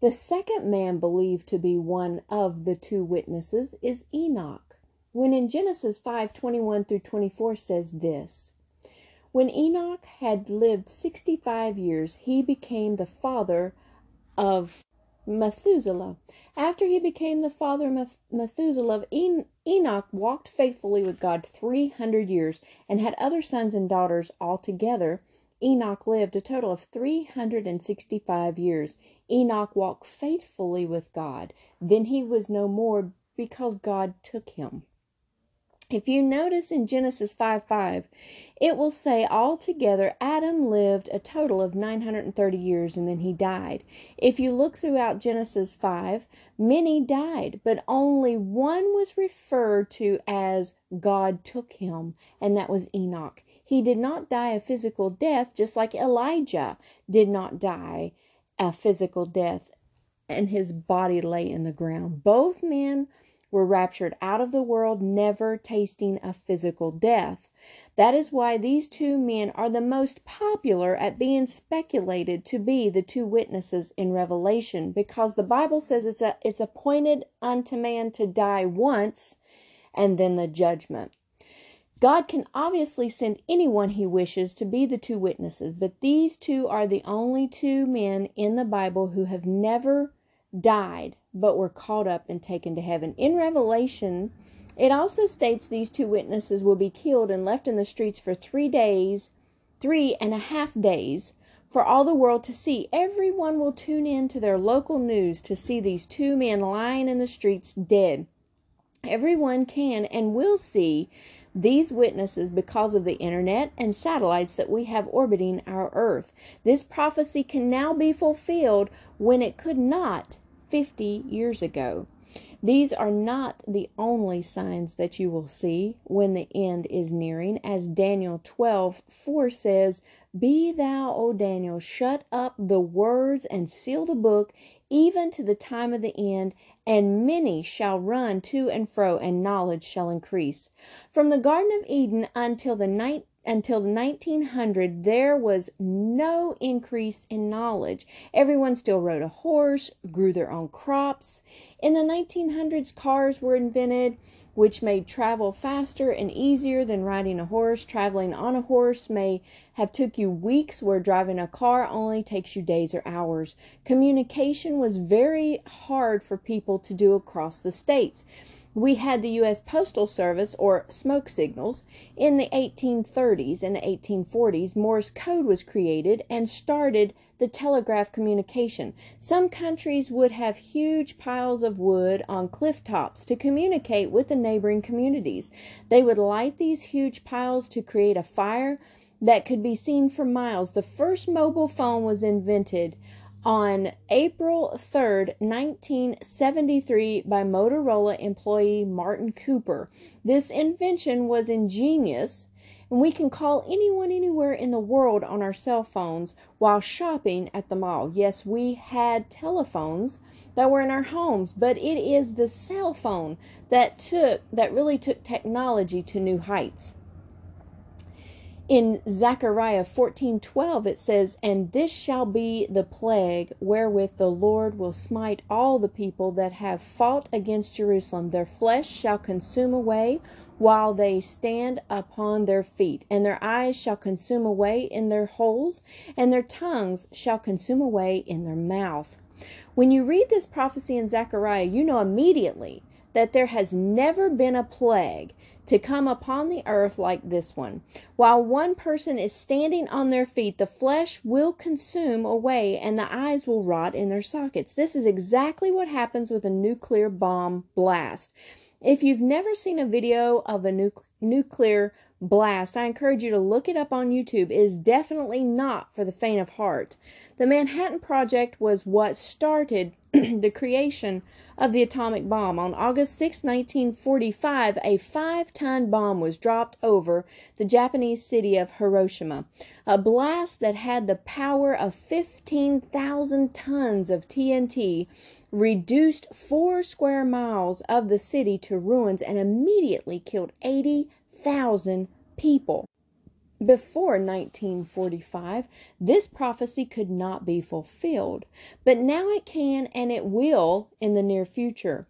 The 0.00 0.10
second 0.10 0.70
man 0.70 0.98
believed 0.98 1.46
to 1.48 1.58
be 1.58 1.76
one 1.76 2.22
of 2.30 2.64
the 2.64 2.74
two 2.74 3.04
witnesses 3.04 3.74
is 3.82 4.06
Enoch. 4.14 4.78
When 5.12 5.34
in 5.34 5.50
Genesis 5.50 5.98
5:21 5.98 6.84
through 6.84 7.00
24 7.00 7.54
says 7.56 7.92
this 7.92 8.52
When 9.32 9.50
Enoch 9.50 10.06
had 10.06 10.48
lived 10.48 10.88
65 10.88 11.76
years, 11.76 12.16
he 12.16 12.40
became 12.40 12.96
the 12.96 13.04
father 13.04 13.74
of 14.38 14.84
Methuselah. 15.26 16.16
After 16.56 16.86
he 16.86 16.98
became 16.98 17.42
the 17.42 17.50
father 17.50 17.94
of 17.98 18.16
Methuselah, 18.30 19.04
en- 19.12 19.44
Enoch 19.66 20.06
walked 20.12 20.48
faithfully 20.48 21.02
with 21.02 21.20
God 21.20 21.44
300 21.44 22.30
years 22.30 22.58
and 22.88 23.00
had 23.00 23.14
other 23.18 23.42
sons 23.42 23.74
and 23.74 23.86
daughters 23.86 24.30
altogether. 24.40 25.20
Enoch 25.62 26.06
lived 26.06 26.36
a 26.36 26.40
total 26.40 26.72
of 26.72 26.84
365 26.84 28.58
years. 28.58 28.94
Enoch 29.30 29.76
walked 29.76 30.06
faithfully 30.06 30.86
with 30.86 31.12
God. 31.12 31.52
Then 31.80 32.06
he 32.06 32.22
was 32.22 32.48
no 32.48 32.68
more 32.68 33.12
because 33.36 33.76
God 33.76 34.14
took 34.22 34.50
him. 34.50 34.84
If 35.90 36.06
you 36.06 36.22
notice 36.22 36.70
in 36.70 36.86
Genesis 36.86 37.34
5 37.34 37.64
5, 37.64 38.08
it 38.60 38.76
will 38.76 38.92
say 38.92 39.26
altogether 39.28 40.14
Adam 40.20 40.66
lived 40.66 41.08
a 41.12 41.18
total 41.18 41.60
of 41.60 41.74
930 41.74 42.56
years 42.56 42.96
and 42.96 43.08
then 43.08 43.18
he 43.18 43.32
died. 43.32 43.82
If 44.16 44.38
you 44.38 44.52
look 44.52 44.78
throughout 44.78 45.18
Genesis 45.18 45.74
5, 45.74 46.26
many 46.56 47.00
died, 47.00 47.60
but 47.64 47.82
only 47.88 48.36
one 48.36 48.94
was 48.94 49.16
referred 49.16 49.90
to 49.92 50.20
as 50.28 50.74
God 51.00 51.42
took 51.42 51.72
him, 51.72 52.14
and 52.40 52.56
that 52.56 52.70
was 52.70 52.88
Enoch. 52.94 53.42
He 53.64 53.82
did 53.82 53.98
not 53.98 54.30
die 54.30 54.50
a 54.50 54.60
physical 54.60 55.10
death, 55.10 55.54
just 55.56 55.74
like 55.74 55.94
Elijah 55.94 56.76
did 57.08 57.28
not 57.28 57.58
die 57.58 58.12
a 58.60 58.70
physical 58.70 59.26
death, 59.26 59.72
and 60.28 60.50
his 60.50 60.72
body 60.72 61.20
lay 61.20 61.50
in 61.50 61.64
the 61.64 61.72
ground. 61.72 62.22
Both 62.22 62.62
men 62.62 63.08
were 63.50 63.66
raptured 63.66 64.14
out 64.22 64.40
of 64.40 64.52
the 64.52 64.62
world, 64.62 65.02
never 65.02 65.56
tasting 65.56 66.18
a 66.22 66.32
physical 66.32 66.90
death. 66.90 67.48
That 67.96 68.14
is 68.14 68.32
why 68.32 68.56
these 68.56 68.88
two 68.88 69.18
men 69.18 69.50
are 69.54 69.68
the 69.68 69.80
most 69.80 70.24
popular 70.24 70.96
at 70.96 71.18
being 71.18 71.46
speculated 71.46 72.44
to 72.46 72.58
be 72.58 72.88
the 72.88 73.02
two 73.02 73.26
witnesses 73.26 73.92
in 73.96 74.12
Revelation, 74.12 74.92
because 74.92 75.34
the 75.34 75.42
Bible 75.42 75.80
says 75.80 76.06
it's 76.06 76.22
a 76.22 76.36
it's 76.42 76.60
appointed 76.60 77.24
unto 77.42 77.76
man 77.76 78.10
to 78.12 78.26
die 78.26 78.64
once 78.64 79.36
and 79.94 80.18
then 80.18 80.36
the 80.36 80.46
judgment. 80.46 81.12
God 82.00 82.28
can 82.28 82.46
obviously 82.54 83.10
send 83.10 83.42
anyone 83.46 83.90
he 83.90 84.06
wishes 84.06 84.54
to 84.54 84.64
be 84.64 84.86
the 84.86 84.96
two 84.96 85.18
witnesses, 85.18 85.74
but 85.74 86.00
these 86.00 86.38
two 86.38 86.66
are 86.66 86.86
the 86.86 87.02
only 87.04 87.46
two 87.46 87.86
men 87.86 88.26
in 88.36 88.56
the 88.56 88.64
Bible 88.64 89.08
who 89.08 89.26
have 89.26 89.44
never 89.44 90.14
died 90.58 91.16
but 91.32 91.56
were 91.56 91.68
caught 91.68 92.06
up 92.06 92.24
and 92.28 92.42
taken 92.42 92.74
to 92.74 92.82
heaven. 92.82 93.14
In 93.16 93.36
Revelation, 93.36 94.32
it 94.76 94.90
also 94.90 95.26
states 95.26 95.66
these 95.66 95.90
two 95.90 96.06
witnesses 96.06 96.62
will 96.62 96.76
be 96.76 96.90
killed 96.90 97.30
and 97.30 97.44
left 97.44 97.68
in 97.68 97.76
the 97.76 97.84
streets 97.84 98.18
for 98.18 98.34
three 98.34 98.68
days, 98.68 99.30
three 99.80 100.16
and 100.20 100.34
a 100.34 100.38
half 100.38 100.72
days, 100.74 101.34
for 101.68 101.84
all 101.84 102.04
the 102.04 102.14
world 102.14 102.42
to 102.44 102.54
see. 102.54 102.88
Everyone 102.92 103.60
will 103.60 103.72
tune 103.72 104.06
in 104.06 104.26
to 104.28 104.40
their 104.40 104.58
local 104.58 104.98
news 104.98 105.40
to 105.42 105.54
see 105.54 105.80
these 105.80 106.06
two 106.06 106.36
men 106.36 106.60
lying 106.60 107.08
in 107.08 107.18
the 107.18 107.26
streets 107.26 107.72
dead. 107.72 108.26
Everyone 109.04 109.64
can 109.66 110.04
and 110.06 110.34
will 110.34 110.58
see 110.58 111.08
these 111.54 111.90
witnesses 111.90 112.50
because 112.50 112.94
of 112.94 113.04
the 113.04 113.14
internet 113.14 113.72
and 113.78 113.94
satellites 113.94 114.56
that 114.56 114.68
we 114.68 114.84
have 114.84 115.08
orbiting 115.10 115.62
our 115.66 115.90
Earth. 115.92 116.32
This 116.64 116.82
prophecy 116.82 117.42
can 117.42 117.70
now 117.70 117.92
be 117.92 118.12
fulfilled 118.12 118.90
when 119.18 119.40
it 119.42 119.56
could 119.56 119.78
not 119.78 120.36
50 120.70 121.24
years 121.28 121.62
ago. 121.62 122.06
These 122.62 122.92
are 122.92 123.10
not 123.10 123.62
the 123.66 123.88
only 123.96 124.42
signs 124.42 124.94
that 124.96 125.18
you 125.18 125.30
will 125.30 125.46
see 125.46 125.96
when 126.04 126.34
the 126.34 126.46
end 126.54 126.86
is 126.90 127.10
nearing, 127.10 127.58
as 127.64 127.88
Daniel 127.88 128.40
12 128.44 129.02
4 129.08 129.50
says, 129.50 130.02
Be 130.38 130.70
thou, 130.70 131.14
O 131.14 131.32
Daniel, 131.32 131.80
shut 131.80 132.24
up 132.30 132.54
the 132.58 132.80
words 132.80 133.46
and 133.46 133.68
seal 133.68 134.04
the 134.04 134.14
book, 134.14 134.52
even 134.90 135.30
to 135.30 135.42
the 135.42 135.54
time 135.54 135.94
of 135.94 136.02
the 136.02 136.14
end, 136.18 136.54
and 136.86 137.26
many 137.26 137.62
shall 137.62 137.98
run 137.98 138.42
to 138.42 138.68
and 138.68 138.88
fro, 138.88 139.16
and 139.16 139.42
knowledge 139.42 139.84
shall 139.84 140.10
increase. 140.10 140.68
From 141.10 141.30
the 141.30 141.38
Garden 141.38 141.70
of 141.80 141.88
Eden 141.88 142.28
until 142.34 142.76
the 142.76 142.86
night 142.86 143.24
until 143.46 143.80
1900 143.80 145.04
there 145.04 145.36
was 145.36 145.70
no 145.78 146.56
increase 146.60 147.26
in 147.30 147.48
knowledge 147.48 148.06
everyone 148.34 148.74
still 148.74 149.00
rode 149.00 149.22
a 149.22 149.28
horse 149.28 149.90
grew 150.10 150.32
their 150.32 150.50
own 150.50 150.68
crops 150.68 151.42
in 151.82 151.94
the 151.94 152.00
1900s 152.00 152.94
cars 152.94 153.40
were 153.40 153.56
invented 153.56 154.16
which 154.54 154.82
made 154.82 155.06
travel 155.06 155.52
faster 155.52 156.10
and 156.10 156.30
easier 156.30 156.84
than 156.84 157.02
riding 157.02 157.38
a 157.40 157.46
horse. 157.46 157.84
Traveling 157.84 158.34
on 158.34 158.56
a 158.56 158.62
horse 158.62 159.08
may 159.08 159.42
have 159.74 159.92
took 159.92 160.18
you 160.18 160.30
weeks 160.30 160.82
where 160.82 161.00
driving 161.00 161.38
a 161.38 161.46
car 161.46 161.86
only 161.86 162.22
takes 162.22 162.56
you 162.56 162.62
days 162.62 162.94
or 162.94 163.02
hours. 163.06 163.54
Communication 163.84 164.78
was 164.78 164.96
very 164.96 165.62
hard 165.66 166.22
for 166.22 166.36
people 166.36 166.78
to 166.78 166.92
do 166.92 167.14
across 167.14 167.60
the 167.60 167.72
states. 167.72 168.24
We 168.74 168.94
had 168.94 169.20
the 169.20 169.30
U.S. 169.30 169.60
Postal 169.60 170.06
Service, 170.06 170.54
or 170.56 170.86
smoke 170.88 171.28
signals, 171.28 171.82
in 172.16 172.36
the 172.36 172.48
1830s 172.52 173.64
and 173.64 173.74
the 173.74 173.80
1840s. 173.80 174.76
Morse 174.76 175.10
code 175.10 175.44
was 175.44 175.64
created 175.64 176.22
and 176.30 176.48
started 176.48 177.12
the 177.40 177.48
telegraph 177.48 178.12
communication. 178.12 178.94
Some 179.18 179.48
countries 179.48 180.08
would 180.12 180.30
have 180.30 180.56
huge 180.56 181.18
piles 181.18 181.64
of 181.64 181.80
wood 181.80 182.22
on 182.28 182.48
cliff 182.48 182.84
tops 182.84 183.24
to 183.24 183.34
communicate 183.34 184.12
with 184.12 184.28
the 184.28 184.36
neighboring 184.36 184.82
communities. 184.82 185.50
They 185.88 186.04
would 186.04 186.18
light 186.18 186.58
these 186.58 186.82
huge 186.82 187.24
piles 187.24 187.68
to 187.70 187.82
create 187.82 188.16
a 188.16 188.22
fire 188.22 188.78
that 189.20 189.44
could 189.44 189.64
be 189.64 189.74
seen 189.74 190.08
for 190.08 190.24
miles. 190.24 190.72
The 190.72 190.82
first 190.82 191.28
mobile 191.28 191.68
phone 191.68 192.04
was 192.04 192.22
invented 192.22 192.96
on 193.44 193.92
April 194.10 194.72
3rd, 194.76 195.34
1973, 195.38 197.22
by 197.22 197.42
Motorola 197.42 198.18
employee 198.20 198.84
Martin 198.84 199.32
Cooper. 199.32 199.88
This 200.24 200.50
invention 200.50 201.26
was 201.26 201.48
ingenious, 201.48 202.48
and 202.90 203.00
we 203.00 203.10
can 203.10 203.30
call 203.30 203.64
anyone 203.66 204.12
anywhere 204.12 204.52
in 204.52 204.72
the 204.72 204.78
world 204.78 205.24
on 205.24 205.40
our 205.40 205.54
cell 205.54 205.82
phones 205.82 206.34
while 206.58 206.80
shopping 206.80 207.48
at 207.54 207.68
the 207.70 207.76
mall. 207.76 208.10
Yes, 208.12 208.44
we 208.44 208.74
had 208.74 209.30
telephones 209.30 210.18
that 210.54 210.70
were 210.70 210.82
in 210.82 210.90
our 210.90 211.04
homes, 211.04 211.54
but 211.54 211.78
it 211.78 211.98
is 211.98 212.34
the 212.34 212.48
cell 212.48 212.92
phone 212.92 213.38
that 213.70 213.98
took 213.98 214.42
that 214.52 214.72
really 214.72 214.98
took 214.98 215.22
technology 215.22 216.02
to 216.02 216.20
new 216.20 216.38
heights. 216.38 216.94
In 218.70 219.02
Zechariah 219.08 219.84
14:12 219.84 220.86
it 220.86 220.96
says, 220.96 221.36
"And 221.42 221.72
this 221.72 221.90
shall 221.90 222.24
be 222.24 222.68
the 222.70 222.84
plague 222.84 223.52
wherewith 223.58 224.12
the 224.16 224.30
Lord 224.30 224.78
will 224.78 224.92
smite 224.92 225.42
all 225.50 225.80
the 225.80 225.88
people 225.88 226.30
that 226.30 226.52
have 226.52 226.80
fought 226.80 227.28
against 227.32 227.74
Jerusalem; 227.74 228.30
their 228.30 228.46
flesh 228.46 228.88
shall 228.88 229.18
consume 229.18 229.74
away 229.74 230.20
while 230.58 230.94
they 230.94 231.18
stand 231.18 231.82
upon 231.90 232.44
their 232.44 232.62
feet, 232.62 233.04
and 233.10 233.26
their 233.26 233.42
eyes 233.42 233.74
shall 233.74 233.96
consume 233.96 234.46
away 234.46 234.82
in 234.82 235.08
their 235.08 235.26
holes, 235.26 235.82
and 236.16 236.32
their 236.32 236.40
tongues 236.40 237.08
shall 237.10 237.40
consume 237.40 237.80
away 237.80 238.18
in 238.18 238.44
their 238.44 238.54
mouth." 238.54 239.18
When 239.74 239.90
you 239.90 240.04
read 240.04 240.28
this 240.28 240.46
prophecy 240.46 240.96
in 240.96 241.08
Zechariah, 241.08 241.64
you 241.64 241.82
know 241.82 241.98
immediately 241.98 242.84
that 243.12 243.32
there 243.32 243.46
has 243.46 243.72
never 243.72 244.30
been 244.30 244.56
a 244.56 244.64
plague 244.64 245.32
to 245.66 245.78
come 245.78 246.08
upon 246.08 246.48
the 246.48 246.62
earth 246.66 246.98
like 246.98 247.28
this 247.28 247.56
one. 247.56 247.82
While 248.16 248.44
one 248.44 248.74
person 248.74 249.18
is 249.18 249.32
standing 249.32 249.88
on 249.88 250.10
their 250.10 250.26
feet, 250.26 250.58
the 250.58 250.66
flesh 250.66 251.20
will 251.22 251.52
consume 251.52 252.24
away 252.24 252.76
and 252.76 252.98
the 252.98 253.12
eyes 253.12 253.46
will 253.46 253.62
rot 253.62 253.94
in 253.94 254.08
their 254.08 254.22
sockets. 254.22 254.74
This 254.74 254.96
is 254.96 255.06
exactly 255.06 255.70
what 255.70 255.86
happens 255.86 256.30
with 256.30 256.44
a 256.44 256.50
nuclear 256.50 257.08
bomb 257.08 257.64
blast. 257.76 258.32
If 258.80 259.02
you've 259.02 259.20
never 259.20 259.54
seen 259.54 259.78
a 259.78 259.86
video 259.86 260.42
of 260.46 260.64
a 260.64 260.72
nu- 260.72 260.92
nuclear 261.20 261.94
blast, 262.20 262.76
I 262.76 262.84
encourage 262.84 263.22
you 263.22 263.30
to 263.30 263.38
look 263.38 263.68
it 263.68 263.76
up 263.76 263.92
on 263.92 264.10
YouTube. 264.10 264.50
It 264.50 264.52
is 264.52 264.76
definitely 264.76 265.42
not 265.42 265.92
for 265.94 266.04
the 266.04 266.12
faint 266.12 266.40
of 266.40 266.50
heart. 266.50 266.96
The 267.38 267.46
Manhattan 267.46 268.00
Project 268.00 268.60
was 268.60 268.84
what 268.84 269.16
started 269.16 269.92
the 270.12 270.50
creation 270.50 271.22
of 271.56 271.72
the 271.72 271.82
atomic 271.82 272.28
bomb. 272.28 272.58
On 272.58 272.74
August 272.74 273.16
6, 273.16 273.44
1945, 273.44 274.78
a 274.82 274.96
five 274.96 275.52
ton 275.52 275.88
bomb 275.88 276.20
was 276.20 276.36
dropped 276.36 276.76
over 276.82 277.24
the 277.56 277.64
Japanese 277.64 278.26
city 278.26 278.56
of 278.56 278.72
Hiroshima. 278.72 279.44
A 279.86 279.96
blast 279.96 280.60
that 280.60 280.74
had 280.74 281.06
the 281.06 281.16
power 281.16 281.74
of 281.74 281.94
15,000 281.94 283.54
tons 283.54 284.10
of 284.10 284.26
TNT 284.26 285.06
reduced 285.52 286.34
four 286.34 286.82
square 286.82 287.24
miles 287.24 287.80
of 287.82 288.08
the 288.08 288.18
city 288.18 288.58
to 288.58 288.78
ruins 288.78 289.22
and 289.22 289.38
immediately 289.38 290.18
killed 290.18 290.52
80,000 291.40 292.08
people 292.36 292.86
before 293.64 294.18
1945, 294.18 295.66
this 296.00 296.26
prophecy 296.26 296.86
could 296.86 297.10
not 297.10 297.44
be 297.44 297.60
fulfilled, 297.60 298.46
but 298.84 298.98
now 298.98 299.28
it 299.28 299.44
can 299.44 299.86
and 299.88 300.10
it 300.10 300.24
will 300.24 300.88
in 301.00 301.14
the 301.14 301.22
near 301.22 301.44
future. 301.44 302.06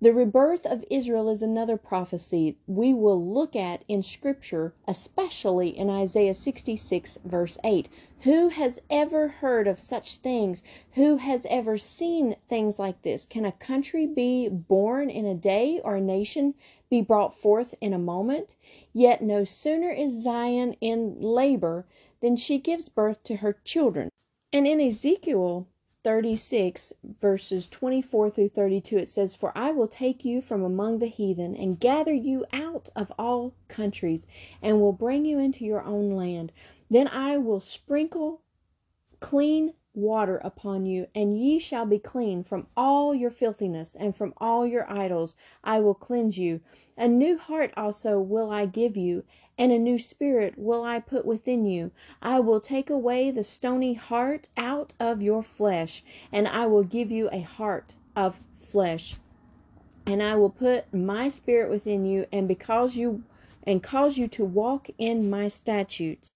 The 0.00 0.12
rebirth 0.12 0.64
of 0.64 0.84
Israel 0.90 1.28
is 1.28 1.42
another 1.42 1.76
prophecy 1.76 2.56
we 2.68 2.94
will 2.94 3.24
look 3.24 3.56
at 3.56 3.82
in 3.88 4.02
Scripture, 4.02 4.72
especially 4.86 5.76
in 5.76 5.90
Isaiah 5.90 6.34
66, 6.34 7.18
verse 7.24 7.58
8. 7.64 7.88
Who 8.20 8.48
has 8.50 8.78
ever 8.88 9.28
heard 9.28 9.66
of 9.66 9.80
such 9.80 10.18
things? 10.18 10.62
Who 10.92 11.16
has 11.16 11.46
ever 11.50 11.78
seen 11.78 12.36
things 12.48 12.78
like 12.78 13.02
this? 13.02 13.26
Can 13.26 13.44
a 13.44 13.50
country 13.50 14.06
be 14.06 14.48
born 14.48 15.10
in 15.10 15.26
a 15.26 15.34
day 15.34 15.80
or 15.82 15.96
a 15.96 16.00
nation 16.00 16.54
be 16.90 17.00
brought 17.00 17.38
forth 17.38 17.74
in 17.80 17.92
a 17.92 17.98
moment? 17.98 18.56
Yet 18.92 19.22
no 19.22 19.44
sooner 19.44 19.90
is 19.90 20.22
Zion 20.22 20.74
in 20.80 21.16
labor 21.20 21.86
than 22.20 22.36
she 22.36 22.58
gives 22.58 22.88
birth 22.88 23.22
to 23.24 23.36
her 23.36 23.58
children. 23.64 24.10
And 24.52 24.66
in 24.66 24.80
Ezekiel 24.80 25.68
36, 26.04 26.92
verses 27.04 27.68
24 27.68 28.30
through 28.30 28.48
32, 28.48 28.96
it 28.96 29.08
says, 29.08 29.36
For 29.36 29.52
I 29.56 29.72
will 29.72 29.88
take 29.88 30.24
you 30.24 30.40
from 30.40 30.62
among 30.62 30.98
the 31.00 31.06
heathen 31.06 31.54
and 31.54 31.78
gather 31.78 32.14
you 32.14 32.44
out 32.52 32.88
of 32.96 33.12
all 33.18 33.54
countries 33.68 34.26
and 34.62 34.80
will 34.80 34.92
bring 34.92 35.24
you 35.24 35.38
into 35.38 35.64
your 35.64 35.82
own 35.82 36.10
land. 36.10 36.52
Then 36.88 37.08
I 37.08 37.36
will 37.36 37.60
sprinkle 37.60 38.40
clean 39.20 39.74
water 39.94 40.36
upon 40.44 40.86
you, 40.86 41.06
and 41.14 41.38
ye 41.38 41.58
shall 41.58 41.86
be 41.86 41.98
clean 41.98 42.42
from 42.42 42.66
all 42.76 43.14
your 43.14 43.30
filthiness 43.30 43.94
and 43.94 44.14
from 44.14 44.32
all 44.38 44.66
your 44.66 44.90
idols. 44.90 45.34
I 45.64 45.80
will 45.80 45.94
cleanse 45.94 46.38
you. 46.38 46.60
A 46.96 47.08
new 47.08 47.38
heart 47.38 47.72
also 47.76 48.20
will 48.20 48.50
I 48.50 48.66
give 48.66 48.96
you, 48.96 49.24
and 49.56 49.72
a 49.72 49.78
new 49.78 49.98
spirit 49.98 50.54
will 50.56 50.84
I 50.84 51.00
put 51.00 51.24
within 51.24 51.66
you. 51.66 51.90
I 52.22 52.40
will 52.40 52.60
take 52.60 52.90
away 52.90 53.30
the 53.30 53.44
stony 53.44 53.94
heart 53.94 54.48
out 54.56 54.94
of 55.00 55.22
your 55.22 55.42
flesh, 55.42 56.04
and 56.30 56.46
I 56.46 56.66
will 56.66 56.84
give 56.84 57.10
you 57.10 57.28
a 57.32 57.40
heart 57.40 57.94
of 58.14 58.40
flesh. 58.54 59.16
And 60.06 60.22
I 60.22 60.36
will 60.36 60.50
put 60.50 60.92
my 60.94 61.28
spirit 61.28 61.70
within 61.70 62.06
you, 62.06 62.26
and 62.32 62.46
because 62.46 62.96
you 62.96 63.24
and 63.64 63.82
cause 63.82 64.16
you 64.16 64.26
to 64.28 64.44
walk 64.44 64.88
in 64.96 65.28
my 65.28 65.48
statutes 65.48 66.30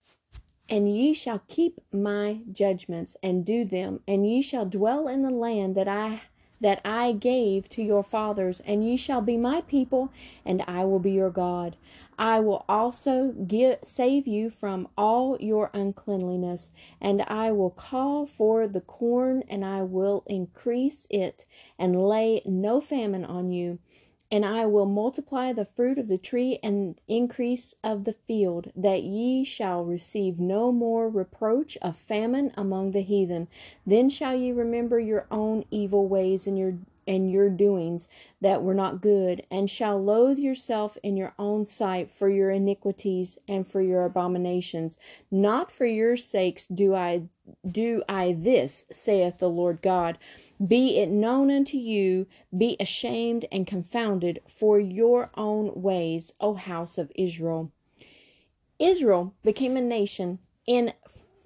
and 0.73 0.91
ye 0.97 1.13
shall 1.13 1.43
keep 1.49 1.83
my 1.93 2.39
judgments 2.51 3.15
and 3.23 3.45
do 3.45 3.63
them, 3.63 4.01
and 4.09 4.27
ye 4.27 4.41
shall 4.41 4.65
dwell 4.65 5.07
in 5.07 5.21
the 5.21 5.29
land 5.29 5.75
that 5.75 5.87
I 5.87 6.23
that 6.63 6.81
I 6.83 7.13
gave 7.13 7.69
to 7.71 7.83
your 7.83 8.03
fathers, 8.03 8.63
and 8.65 8.83
ye 8.83 8.97
shall 8.97 9.21
be 9.21 9.37
my 9.37 9.61
people, 9.63 10.11
and 10.47 10.63
I 10.67 10.85
will 10.85 11.01
be 11.01 11.11
your 11.11 11.29
God. 11.29 11.77
I 12.19 12.39
will 12.39 12.65
also 12.69 13.33
give, 13.33 13.81
save 13.83 14.29
you 14.29 14.49
from 14.49 14.89
all 14.97 15.37
your 15.41 15.71
uncleanliness, 15.75 16.71
and 17.01 17.21
I 17.23 17.51
will 17.51 17.71
call 17.71 18.25
for 18.25 18.67
the 18.67 18.81
corn, 18.81 19.43
and 19.49 19.65
I 19.65 19.83
will 19.83 20.23
increase 20.27 21.07
it, 21.11 21.45
and 21.79 21.97
lay 21.97 22.41
no 22.47 22.81
famine 22.81 23.25
on 23.25 23.51
you 23.51 23.79
and 24.33 24.47
I 24.47 24.65
will 24.65 24.87
multiply 24.87 25.53
the 25.53 25.67
fruit 25.67 25.99
of 25.99 26.09
the 26.09 26.17
tree 26.17 26.59
and 26.63 26.99
increase 27.07 27.75
of 27.85 28.05
the 28.05 28.15
field, 28.15 28.73
that 28.75 29.03
ye 29.03 29.45
shall 29.45 29.85
receive 29.85 30.41
no 30.41 30.73
more 30.73 31.11
reproach 31.11 31.77
of 31.83 31.97
famine 31.97 32.51
among 32.57 32.93
the 32.93 33.03
heathen. 33.03 33.47
Then 33.87 34.09
shall 34.09 34.35
ye 34.35 34.51
remember 34.51 34.99
your 34.99 35.27
own 35.31 35.65
evil 35.71 36.09
ways 36.09 36.47
and 36.47 36.59
your 36.59 36.79
and 37.07 37.31
your 37.31 37.51
doings 37.51 38.09
that 38.41 38.63
were 38.63 38.75
not 38.75 39.01
good, 39.01 39.47
and 39.51 39.69
shall 39.69 40.03
loathe 40.03 40.39
yourself 40.39 40.97
in 41.03 41.17
your 41.17 41.35
own 41.39 41.65
sight 41.65 42.11
for 42.11 42.29
your 42.29 42.51
iniquities 42.51 43.39
and 43.49 43.67
for 43.67 43.81
your 43.81 44.05
abominations. 44.05 44.97
Not 45.31 45.71
for 45.71 45.87
your 45.87 46.17
sakes 46.17 46.67
do 46.67 46.95
I 46.95 47.25
do 47.69 48.03
I 48.09 48.33
this, 48.39 48.85
saith 48.91 49.39
the 49.39 49.51
Lord 49.51 49.83
God. 49.83 50.19
Be 50.65 50.99
it 50.99 51.09
known 51.09 51.51
unto 51.51 51.77
you, 51.77 52.27
be 52.57 52.77
ashamed 52.79 53.47
and 53.51 53.67
confounded 53.67 54.41
for 54.47 54.79
your 54.79 55.31
own 55.37 55.73
ways, 55.75 56.33
O 56.41 56.55
house 56.55 56.99
of 56.99 57.11
Israel. 57.17 57.73
Israel 58.79 59.35
became 59.45 59.77
a 59.77 59.81
nation 59.81 60.39
in 60.67 60.93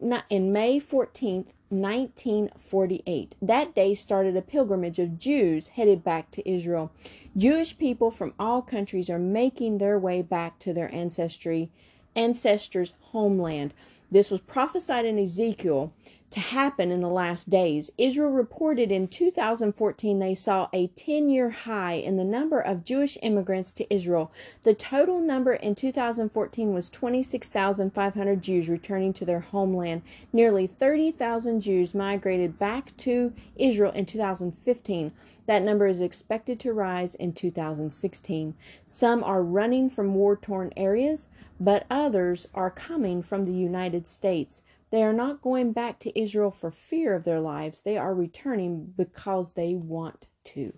in 0.00 0.52
May 0.52 0.80
14th, 0.80 1.52
1948. 1.68 3.36
That 3.42 3.74
day 3.74 3.94
started 3.94 4.36
a 4.36 4.42
pilgrimage 4.42 4.98
of 4.98 5.18
Jews 5.18 5.68
headed 5.68 6.04
back 6.04 6.30
to 6.32 6.48
Israel. 6.48 6.92
Jewish 7.36 7.76
people 7.76 8.10
from 8.10 8.34
all 8.38 8.62
countries 8.62 9.10
are 9.10 9.18
making 9.18 9.78
their 9.78 9.98
way 9.98 10.22
back 10.22 10.58
to 10.60 10.72
their 10.72 10.92
ancestry 10.94 11.70
ancestors' 12.14 12.94
homeland. 13.10 13.74
This 14.10 14.30
was 14.30 14.40
prophesied 14.40 15.04
in 15.04 15.18
Ezekiel 15.18 15.92
to 16.30 16.40
happen 16.40 16.90
in 16.90 17.00
the 17.00 17.08
last 17.08 17.48
days. 17.48 17.90
Israel 17.96 18.30
reported 18.30 18.90
in 18.90 19.08
2014 19.08 20.18
they 20.18 20.34
saw 20.34 20.68
a 20.72 20.88
10 20.88 21.28
year 21.28 21.50
high 21.50 21.94
in 21.94 22.16
the 22.16 22.24
number 22.24 22.60
of 22.60 22.84
Jewish 22.84 23.16
immigrants 23.22 23.72
to 23.74 23.94
Israel. 23.94 24.32
The 24.64 24.74
total 24.74 25.20
number 25.20 25.54
in 25.54 25.74
2014 25.74 26.74
was 26.74 26.90
26,500 26.90 28.42
Jews 28.42 28.68
returning 28.68 29.12
to 29.14 29.24
their 29.24 29.40
homeland. 29.40 30.02
Nearly 30.32 30.66
30,000 30.66 31.60
Jews 31.60 31.94
migrated 31.94 32.58
back 32.58 32.96
to 32.98 33.32
Israel 33.56 33.92
in 33.92 34.06
2015. 34.06 35.12
That 35.46 35.62
number 35.62 35.86
is 35.86 36.00
expected 36.00 36.58
to 36.60 36.72
rise 36.72 37.14
in 37.14 37.32
2016. 37.32 38.54
Some 38.84 39.22
are 39.22 39.42
running 39.42 39.88
from 39.88 40.14
war 40.14 40.36
torn 40.36 40.72
areas, 40.76 41.28
but 41.60 41.86
others 41.88 42.48
are 42.54 42.70
coming 42.70 43.22
from 43.22 43.44
the 43.44 43.54
United 43.54 44.08
States. 44.08 44.62
They 44.96 45.02
are 45.02 45.12
not 45.12 45.42
going 45.42 45.72
back 45.72 45.98
to 45.98 46.18
Israel 46.18 46.50
for 46.50 46.70
fear 46.70 47.14
of 47.14 47.24
their 47.24 47.38
lives. 47.38 47.82
They 47.82 47.98
are 47.98 48.14
returning 48.14 48.94
because 48.96 49.52
they 49.52 49.74
want 49.74 50.26
to. 50.44 50.72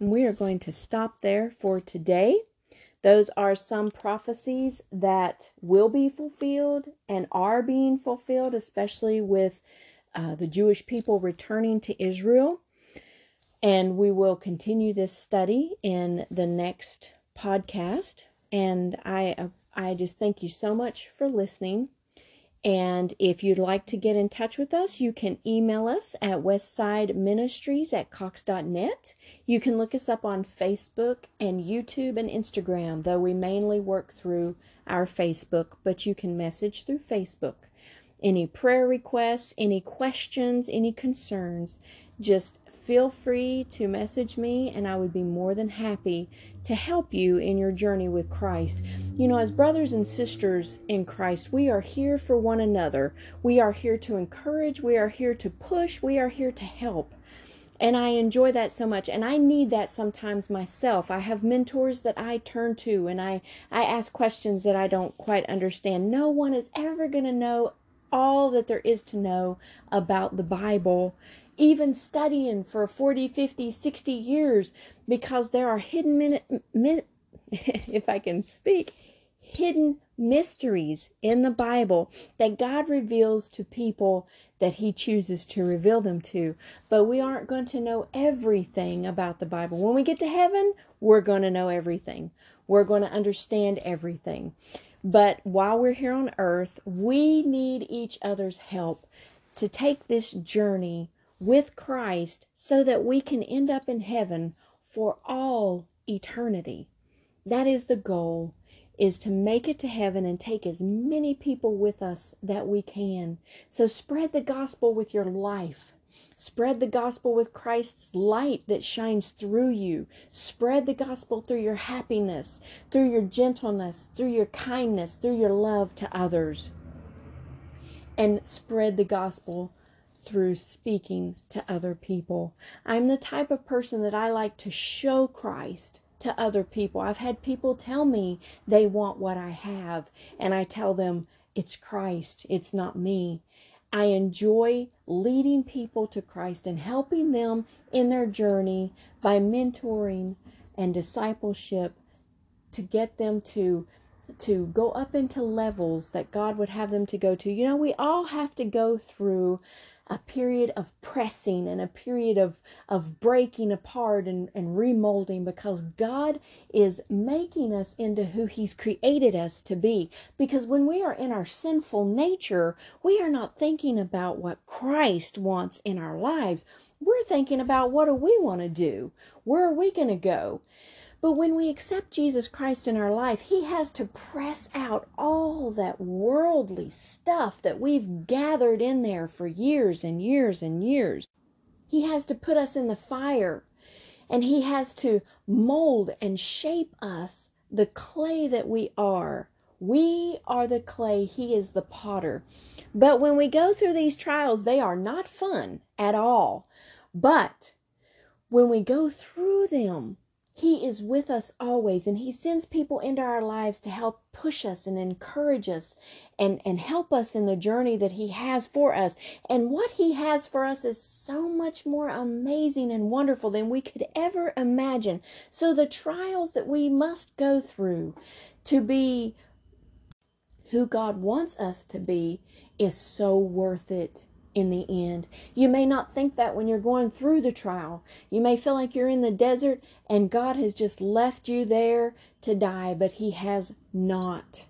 We 0.00 0.24
are 0.24 0.32
going 0.32 0.58
to 0.58 0.72
stop 0.72 1.20
there 1.20 1.48
for 1.48 1.80
today. 1.80 2.40
Those 3.02 3.30
are 3.36 3.54
some 3.54 3.92
prophecies 3.92 4.80
that 4.90 5.52
will 5.60 5.88
be 5.88 6.08
fulfilled 6.08 6.86
and 7.08 7.28
are 7.30 7.62
being 7.62 7.96
fulfilled, 7.96 8.56
especially 8.56 9.20
with 9.20 9.62
uh, 10.16 10.34
the 10.34 10.48
Jewish 10.48 10.84
people 10.84 11.20
returning 11.20 11.78
to 11.82 12.02
Israel. 12.02 12.58
And 13.62 13.96
we 13.96 14.10
will 14.10 14.34
continue 14.34 14.92
this 14.92 15.16
study 15.16 15.76
in 15.80 16.26
the 16.28 16.48
next 16.48 17.12
podcast. 17.38 18.24
And 18.50 18.96
I, 19.04 19.50
I 19.76 19.94
just 19.94 20.18
thank 20.18 20.42
you 20.42 20.48
so 20.48 20.74
much 20.74 21.06
for 21.06 21.28
listening. 21.28 21.90
And 22.64 23.12
if 23.18 23.42
you'd 23.42 23.58
like 23.58 23.86
to 23.86 23.96
get 23.96 24.14
in 24.14 24.28
touch 24.28 24.56
with 24.56 24.72
us, 24.72 25.00
you 25.00 25.12
can 25.12 25.38
email 25.44 25.88
us 25.88 26.14
at 26.22 26.42
westsideministries 26.42 27.92
at 27.92 28.10
cox.net. 28.10 29.14
You 29.46 29.58
can 29.58 29.78
look 29.78 29.94
us 29.96 30.08
up 30.08 30.24
on 30.24 30.44
Facebook 30.44 31.24
and 31.40 31.64
YouTube 31.64 32.16
and 32.16 32.30
Instagram, 32.30 33.02
though 33.02 33.18
we 33.18 33.34
mainly 33.34 33.80
work 33.80 34.12
through 34.12 34.54
our 34.86 35.06
Facebook, 35.06 35.72
but 35.82 36.06
you 36.06 36.14
can 36.14 36.36
message 36.36 36.84
through 36.84 37.00
Facebook. 37.00 37.54
Any 38.22 38.46
prayer 38.46 38.86
requests, 38.86 39.52
any 39.58 39.80
questions, 39.80 40.70
any 40.72 40.92
concerns, 40.92 41.78
just 42.20 42.58
feel 42.70 43.10
free 43.10 43.64
to 43.70 43.86
message 43.88 44.36
me, 44.36 44.72
and 44.74 44.88
I 44.88 44.96
would 44.96 45.12
be 45.12 45.22
more 45.22 45.54
than 45.54 45.70
happy 45.70 46.28
to 46.64 46.74
help 46.74 47.14
you 47.14 47.36
in 47.36 47.58
your 47.58 47.72
journey 47.72 48.08
with 48.08 48.30
Christ. 48.30 48.82
You 49.16 49.28
know, 49.28 49.38
as 49.38 49.50
brothers 49.50 49.92
and 49.92 50.06
sisters 50.06 50.80
in 50.88 51.04
Christ, 51.04 51.52
we 51.52 51.68
are 51.68 51.80
here 51.80 52.18
for 52.18 52.36
one 52.36 52.60
another. 52.60 53.14
We 53.42 53.60
are 53.60 53.72
here 53.72 53.96
to 53.98 54.16
encourage, 54.16 54.80
we 54.80 54.96
are 54.96 55.08
here 55.08 55.34
to 55.34 55.50
push, 55.50 56.02
we 56.02 56.18
are 56.18 56.28
here 56.28 56.52
to 56.52 56.64
help. 56.64 57.14
And 57.80 57.96
I 57.96 58.10
enjoy 58.10 58.52
that 58.52 58.70
so 58.70 58.86
much. 58.86 59.08
And 59.08 59.24
I 59.24 59.38
need 59.38 59.70
that 59.70 59.90
sometimes 59.90 60.48
myself. 60.48 61.10
I 61.10 61.18
have 61.18 61.42
mentors 61.42 62.02
that 62.02 62.16
I 62.16 62.38
turn 62.38 62.76
to 62.76 63.08
and 63.08 63.20
I, 63.20 63.42
I 63.72 63.82
ask 63.82 64.12
questions 64.12 64.62
that 64.62 64.76
I 64.76 64.86
don't 64.86 65.18
quite 65.18 65.44
understand. 65.46 66.08
No 66.08 66.28
one 66.28 66.54
is 66.54 66.70
ever 66.76 67.08
going 67.08 67.24
to 67.24 67.32
know 67.32 67.72
all 68.12 68.50
that 68.50 68.68
there 68.68 68.80
is 68.80 69.02
to 69.02 69.16
know 69.16 69.58
about 69.90 70.36
the 70.36 70.44
Bible 70.44 71.16
even 71.56 71.94
studying 71.94 72.64
for 72.64 72.86
40, 72.86 73.28
50, 73.28 73.70
60 73.70 74.12
years 74.12 74.72
because 75.08 75.50
there 75.50 75.68
are 75.68 75.78
hidden, 75.78 76.18
minute, 76.18 76.44
min, 76.72 77.02
if 77.50 78.08
I 78.08 78.18
can 78.18 78.42
speak, 78.42 78.94
hidden 79.40 79.98
mysteries 80.16 81.10
in 81.20 81.42
the 81.42 81.50
Bible 81.50 82.10
that 82.38 82.58
God 82.58 82.88
reveals 82.88 83.48
to 83.50 83.64
people 83.64 84.26
that 84.58 84.74
He 84.74 84.92
chooses 84.92 85.44
to 85.46 85.64
reveal 85.64 86.00
them 86.00 86.20
to. 86.22 86.54
But 86.88 87.04
we 87.04 87.20
aren't 87.20 87.48
going 87.48 87.66
to 87.66 87.80
know 87.80 88.08
everything 88.14 89.06
about 89.06 89.40
the 89.40 89.46
Bible. 89.46 89.78
When 89.78 89.94
we 89.94 90.02
get 90.02 90.18
to 90.20 90.28
heaven, 90.28 90.72
we're 91.00 91.20
going 91.20 91.42
to 91.42 91.50
know 91.50 91.68
everything, 91.68 92.30
we're 92.66 92.84
going 92.84 93.02
to 93.02 93.10
understand 93.10 93.78
everything. 93.78 94.54
But 95.04 95.40
while 95.42 95.78
we're 95.78 95.94
here 95.94 96.12
on 96.12 96.30
earth, 96.38 96.78
we 96.84 97.42
need 97.42 97.86
each 97.90 98.18
other's 98.22 98.58
help 98.58 99.06
to 99.56 99.68
take 99.68 100.06
this 100.06 100.30
journey 100.30 101.10
with 101.42 101.74
Christ 101.74 102.46
so 102.54 102.84
that 102.84 103.04
we 103.04 103.20
can 103.20 103.42
end 103.42 103.68
up 103.68 103.88
in 103.88 104.00
heaven 104.00 104.54
for 104.84 105.18
all 105.24 105.88
eternity. 106.08 106.88
That 107.44 107.66
is 107.66 107.86
the 107.86 107.96
goal 107.96 108.54
is 108.96 109.18
to 109.18 109.30
make 109.30 109.66
it 109.66 109.78
to 109.80 109.88
heaven 109.88 110.24
and 110.24 110.38
take 110.38 110.64
as 110.64 110.80
many 110.80 111.34
people 111.34 111.76
with 111.76 112.00
us 112.00 112.34
that 112.42 112.68
we 112.68 112.80
can. 112.80 113.38
So 113.68 113.88
spread 113.88 114.32
the 114.32 114.40
gospel 114.40 114.94
with 114.94 115.12
your 115.12 115.24
life. 115.24 115.94
Spread 116.36 116.78
the 116.78 116.86
gospel 116.86 117.34
with 117.34 117.52
Christ's 117.52 118.14
light 118.14 118.62
that 118.68 118.84
shines 118.84 119.30
through 119.30 119.70
you. 119.70 120.06
Spread 120.30 120.86
the 120.86 120.94
gospel 120.94 121.40
through 121.40 121.62
your 121.62 121.74
happiness, 121.74 122.60
through 122.92 123.10
your 123.10 123.22
gentleness, 123.22 124.10
through 124.16 124.30
your 124.30 124.46
kindness, 124.46 125.16
through 125.16 125.40
your 125.40 125.50
love 125.50 125.96
to 125.96 126.16
others. 126.16 126.70
And 128.16 128.46
spread 128.46 128.96
the 128.96 129.04
gospel 129.04 129.72
through 130.24 130.54
speaking 130.54 131.36
to 131.48 131.64
other 131.68 131.94
people. 131.94 132.54
I'm 132.86 133.08
the 133.08 133.16
type 133.16 133.50
of 133.50 133.66
person 133.66 134.02
that 134.02 134.14
I 134.14 134.30
like 134.30 134.56
to 134.58 134.70
show 134.70 135.26
Christ 135.26 136.00
to 136.20 136.38
other 136.40 136.62
people. 136.62 137.00
I've 137.00 137.18
had 137.18 137.42
people 137.42 137.74
tell 137.74 138.04
me 138.04 138.38
they 138.66 138.86
want 138.86 139.18
what 139.18 139.36
I 139.36 139.50
have, 139.50 140.10
and 140.38 140.54
I 140.54 140.64
tell 140.64 140.94
them 140.94 141.26
it's 141.54 141.76
Christ, 141.76 142.46
it's 142.48 142.72
not 142.72 142.96
me. 142.96 143.42
I 143.92 144.04
enjoy 144.04 144.88
leading 145.06 145.64
people 145.64 146.06
to 146.06 146.22
Christ 146.22 146.66
and 146.66 146.78
helping 146.78 147.32
them 147.32 147.66
in 147.92 148.08
their 148.08 148.26
journey 148.26 148.94
by 149.20 149.38
mentoring 149.38 150.36
and 150.78 150.94
discipleship 150.94 151.94
to 152.70 152.80
get 152.80 153.18
them 153.18 153.42
to 153.42 153.86
to 154.38 154.66
go 154.66 154.90
up 154.92 155.14
into 155.14 155.42
levels 155.42 156.10
that 156.10 156.30
God 156.30 156.56
would 156.56 156.70
have 156.70 156.90
them 156.90 157.06
to 157.06 157.18
go 157.18 157.34
to. 157.34 157.50
You 157.50 157.64
know, 157.64 157.76
we 157.76 157.94
all 157.94 158.26
have 158.26 158.54
to 158.56 158.64
go 158.64 158.96
through 158.98 159.60
a 160.08 160.18
period 160.18 160.72
of 160.76 160.92
pressing 161.00 161.68
and 161.68 161.80
a 161.80 161.86
period 161.86 162.36
of, 162.36 162.60
of 162.88 163.20
breaking 163.20 163.72
apart 163.72 164.26
and, 164.26 164.50
and 164.54 164.76
remolding 164.76 165.44
because 165.44 165.80
God 165.96 166.40
is 166.72 167.00
making 167.08 167.72
us 167.72 167.94
into 167.98 168.24
who 168.24 168.46
He's 168.46 168.74
created 168.74 169.34
us 169.34 169.60
to 169.62 169.76
be. 169.76 170.10
Because 170.36 170.66
when 170.66 170.86
we 170.86 171.02
are 171.02 171.14
in 171.14 171.32
our 171.32 171.46
sinful 171.46 172.04
nature, 172.04 172.76
we 173.02 173.20
are 173.20 173.30
not 173.30 173.56
thinking 173.56 173.98
about 173.98 174.38
what 174.38 174.66
Christ 174.66 175.38
wants 175.38 175.80
in 175.84 175.98
our 175.98 176.18
lives. 176.18 176.64
We're 177.00 177.24
thinking 177.24 177.60
about 177.60 177.90
what 177.90 178.06
do 178.06 178.14
we 178.14 178.36
want 178.40 178.60
to 178.60 178.68
do? 178.68 179.12
Where 179.44 179.66
are 179.66 179.74
we 179.74 179.90
going 179.90 180.08
to 180.08 180.16
go? 180.16 180.60
But 181.22 181.32
when 181.32 181.54
we 181.54 181.68
accept 181.68 182.10
Jesus 182.10 182.48
Christ 182.48 182.88
in 182.88 182.96
our 182.96 183.12
life, 183.12 183.42
He 183.42 183.64
has 183.64 183.92
to 183.92 184.06
press 184.06 184.68
out 184.74 185.08
all 185.16 185.70
that 185.70 186.00
worldly 186.00 186.90
stuff 186.90 187.62
that 187.62 187.78
we've 187.78 188.26
gathered 188.26 188.82
in 188.82 189.02
there 189.02 189.28
for 189.28 189.46
years 189.46 190.02
and 190.02 190.20
years 190.20 190.62
and 190.62 190.82
years. 190.82 191.28
He 191.86 192.02
has 192.02 192.24
to 192.24 192.34
put 192.34 192.56
us 192.56 192.74
in 192.74 192.88
the 192.88 192.96
fire 192.96 193.64
and 194.28 194.42
He 194.42 194.62
has 194.62 194.94
to 194.94 195.20
mold 195.46 196.10
and 196.20 196.40
shape 196.40 196.96
us 197.00 197.50
the 197.70 197.86
clay 197.86 198.48
that 198.48 198.66
we 198.66 198.90
are. 198.98 199.48
We 199.78 200.38
are 200.48 200.66
the 200.66 200.80
clay, 200.80 201.24
He 201.24 201.54
is 201.54 201.70
the 201.70 201.82
potter. 201.82 202.42
But 202.92 203.20
when 203.20 203.36
we 203.36 203.46
go 203.46 203.72
through 203.72 203.92
these 203.92 204.16
trials, 204.16 204.64
they 204.64 204.80
are 204.80 204.96
not 204.96 205.28
fun 205.28 205.82
at 205.96 206.16
all. 206.16 206.66
But 207.14 207.74
when 208.48 208.68
we 208.68 208.80
go 208.80 209.08
through 209.08 209.68
them, 209.68 210.16
he 210.54 210.86
is 210.86 211.02
with 211.02 211.30
us 211.30 211.52
always, 211.58 212.06
and 212.06 212.18
He 212.18 212.30
sends 212.30 212.66
people 212.66 213.00
into 213.00 213.22
our 213.22 213.40
lives 213.40 213.80
to 213.80 213.90
help 213.90 214.20
push 214.32 214.64
us 214.64 214.86
and 214.86 214.98
encourage 214.98 215.68
us 215.68 215.96
and, 216.38 216.60
and 216.64 216.78
help 216.78 217.12
us 217.12 217.34
in 217.34 217.46
the 217.46 217.56
journey 217.56 217.96
that 217.96 218.12
He 218.12 218.28
has 218.28 218.66
for 218.66 218.94
us. 218.94 219.16
And 219.48 219.70
what 219.70 219.92
He 219.92 220.12
has 220.12 220.46
for 220.46 220.66
us 220.66 220.84
is 220.84 221.02
so 221.02 221.48
much 221.48 221.86
more 221.86 222.08
amazing 222.08 222.92
and 222.92 223.10
wonderful 223.10 223.50
than 223.50 223.70
we 223.70 223.80
could 223.80 224.04
ever 224.14 224.52
imagine. 224.56 225.22
So, 225.50 225.72
the 225.72 225.86
trials 225.86 226.52
that 226.52 226.68
we 226.68 226.90
must 226.90 227.36
go 227.36 227.60
through 227.60 228.14
to 228.64 228.82
be 228.82 229.34
who 230.70 230.86
God 230.86 231.22
wants 231.22 231.58
us 231.58 231.84
to 231.86 231.98
be 231.98 232.40
is 232.78 232.94
so 232.94 233.38
worth 233.38 233.90
it 233.90 234.26
in 234.54 234.70
the 234.70 234.86
end. 234.88 235.26
You 235.54 235.68
may 235.68 235.86
not 235.86 236.14
think 236.14 236.36
that 236.36 236.54
when 236.54 236.68
you're 236.68 236.78
going 236.78 237.10
through 237.10 237.40
the 237.40 237.52
trial. 237.52 238.02
You 238.30 238.40
may 238.40 238.56
feel 238.56 238.74
like 238.74 238.94
you're 238.94 239.08
in 239.08 239.22
the 239.22 239.30
desert 239.30 239.82
and 240.08 240.30
God 240.30 240.56
has 240.56 240.74
just 240.74 241.00
left 241.00 241.48
you 241.48 241.64
there 241.64 242.14
to 242.42 242.54
die, 242.54 242.94
but 242.94 243.12
He 243.12 243.32
has 243.32 243.74
not. 243.92 244.66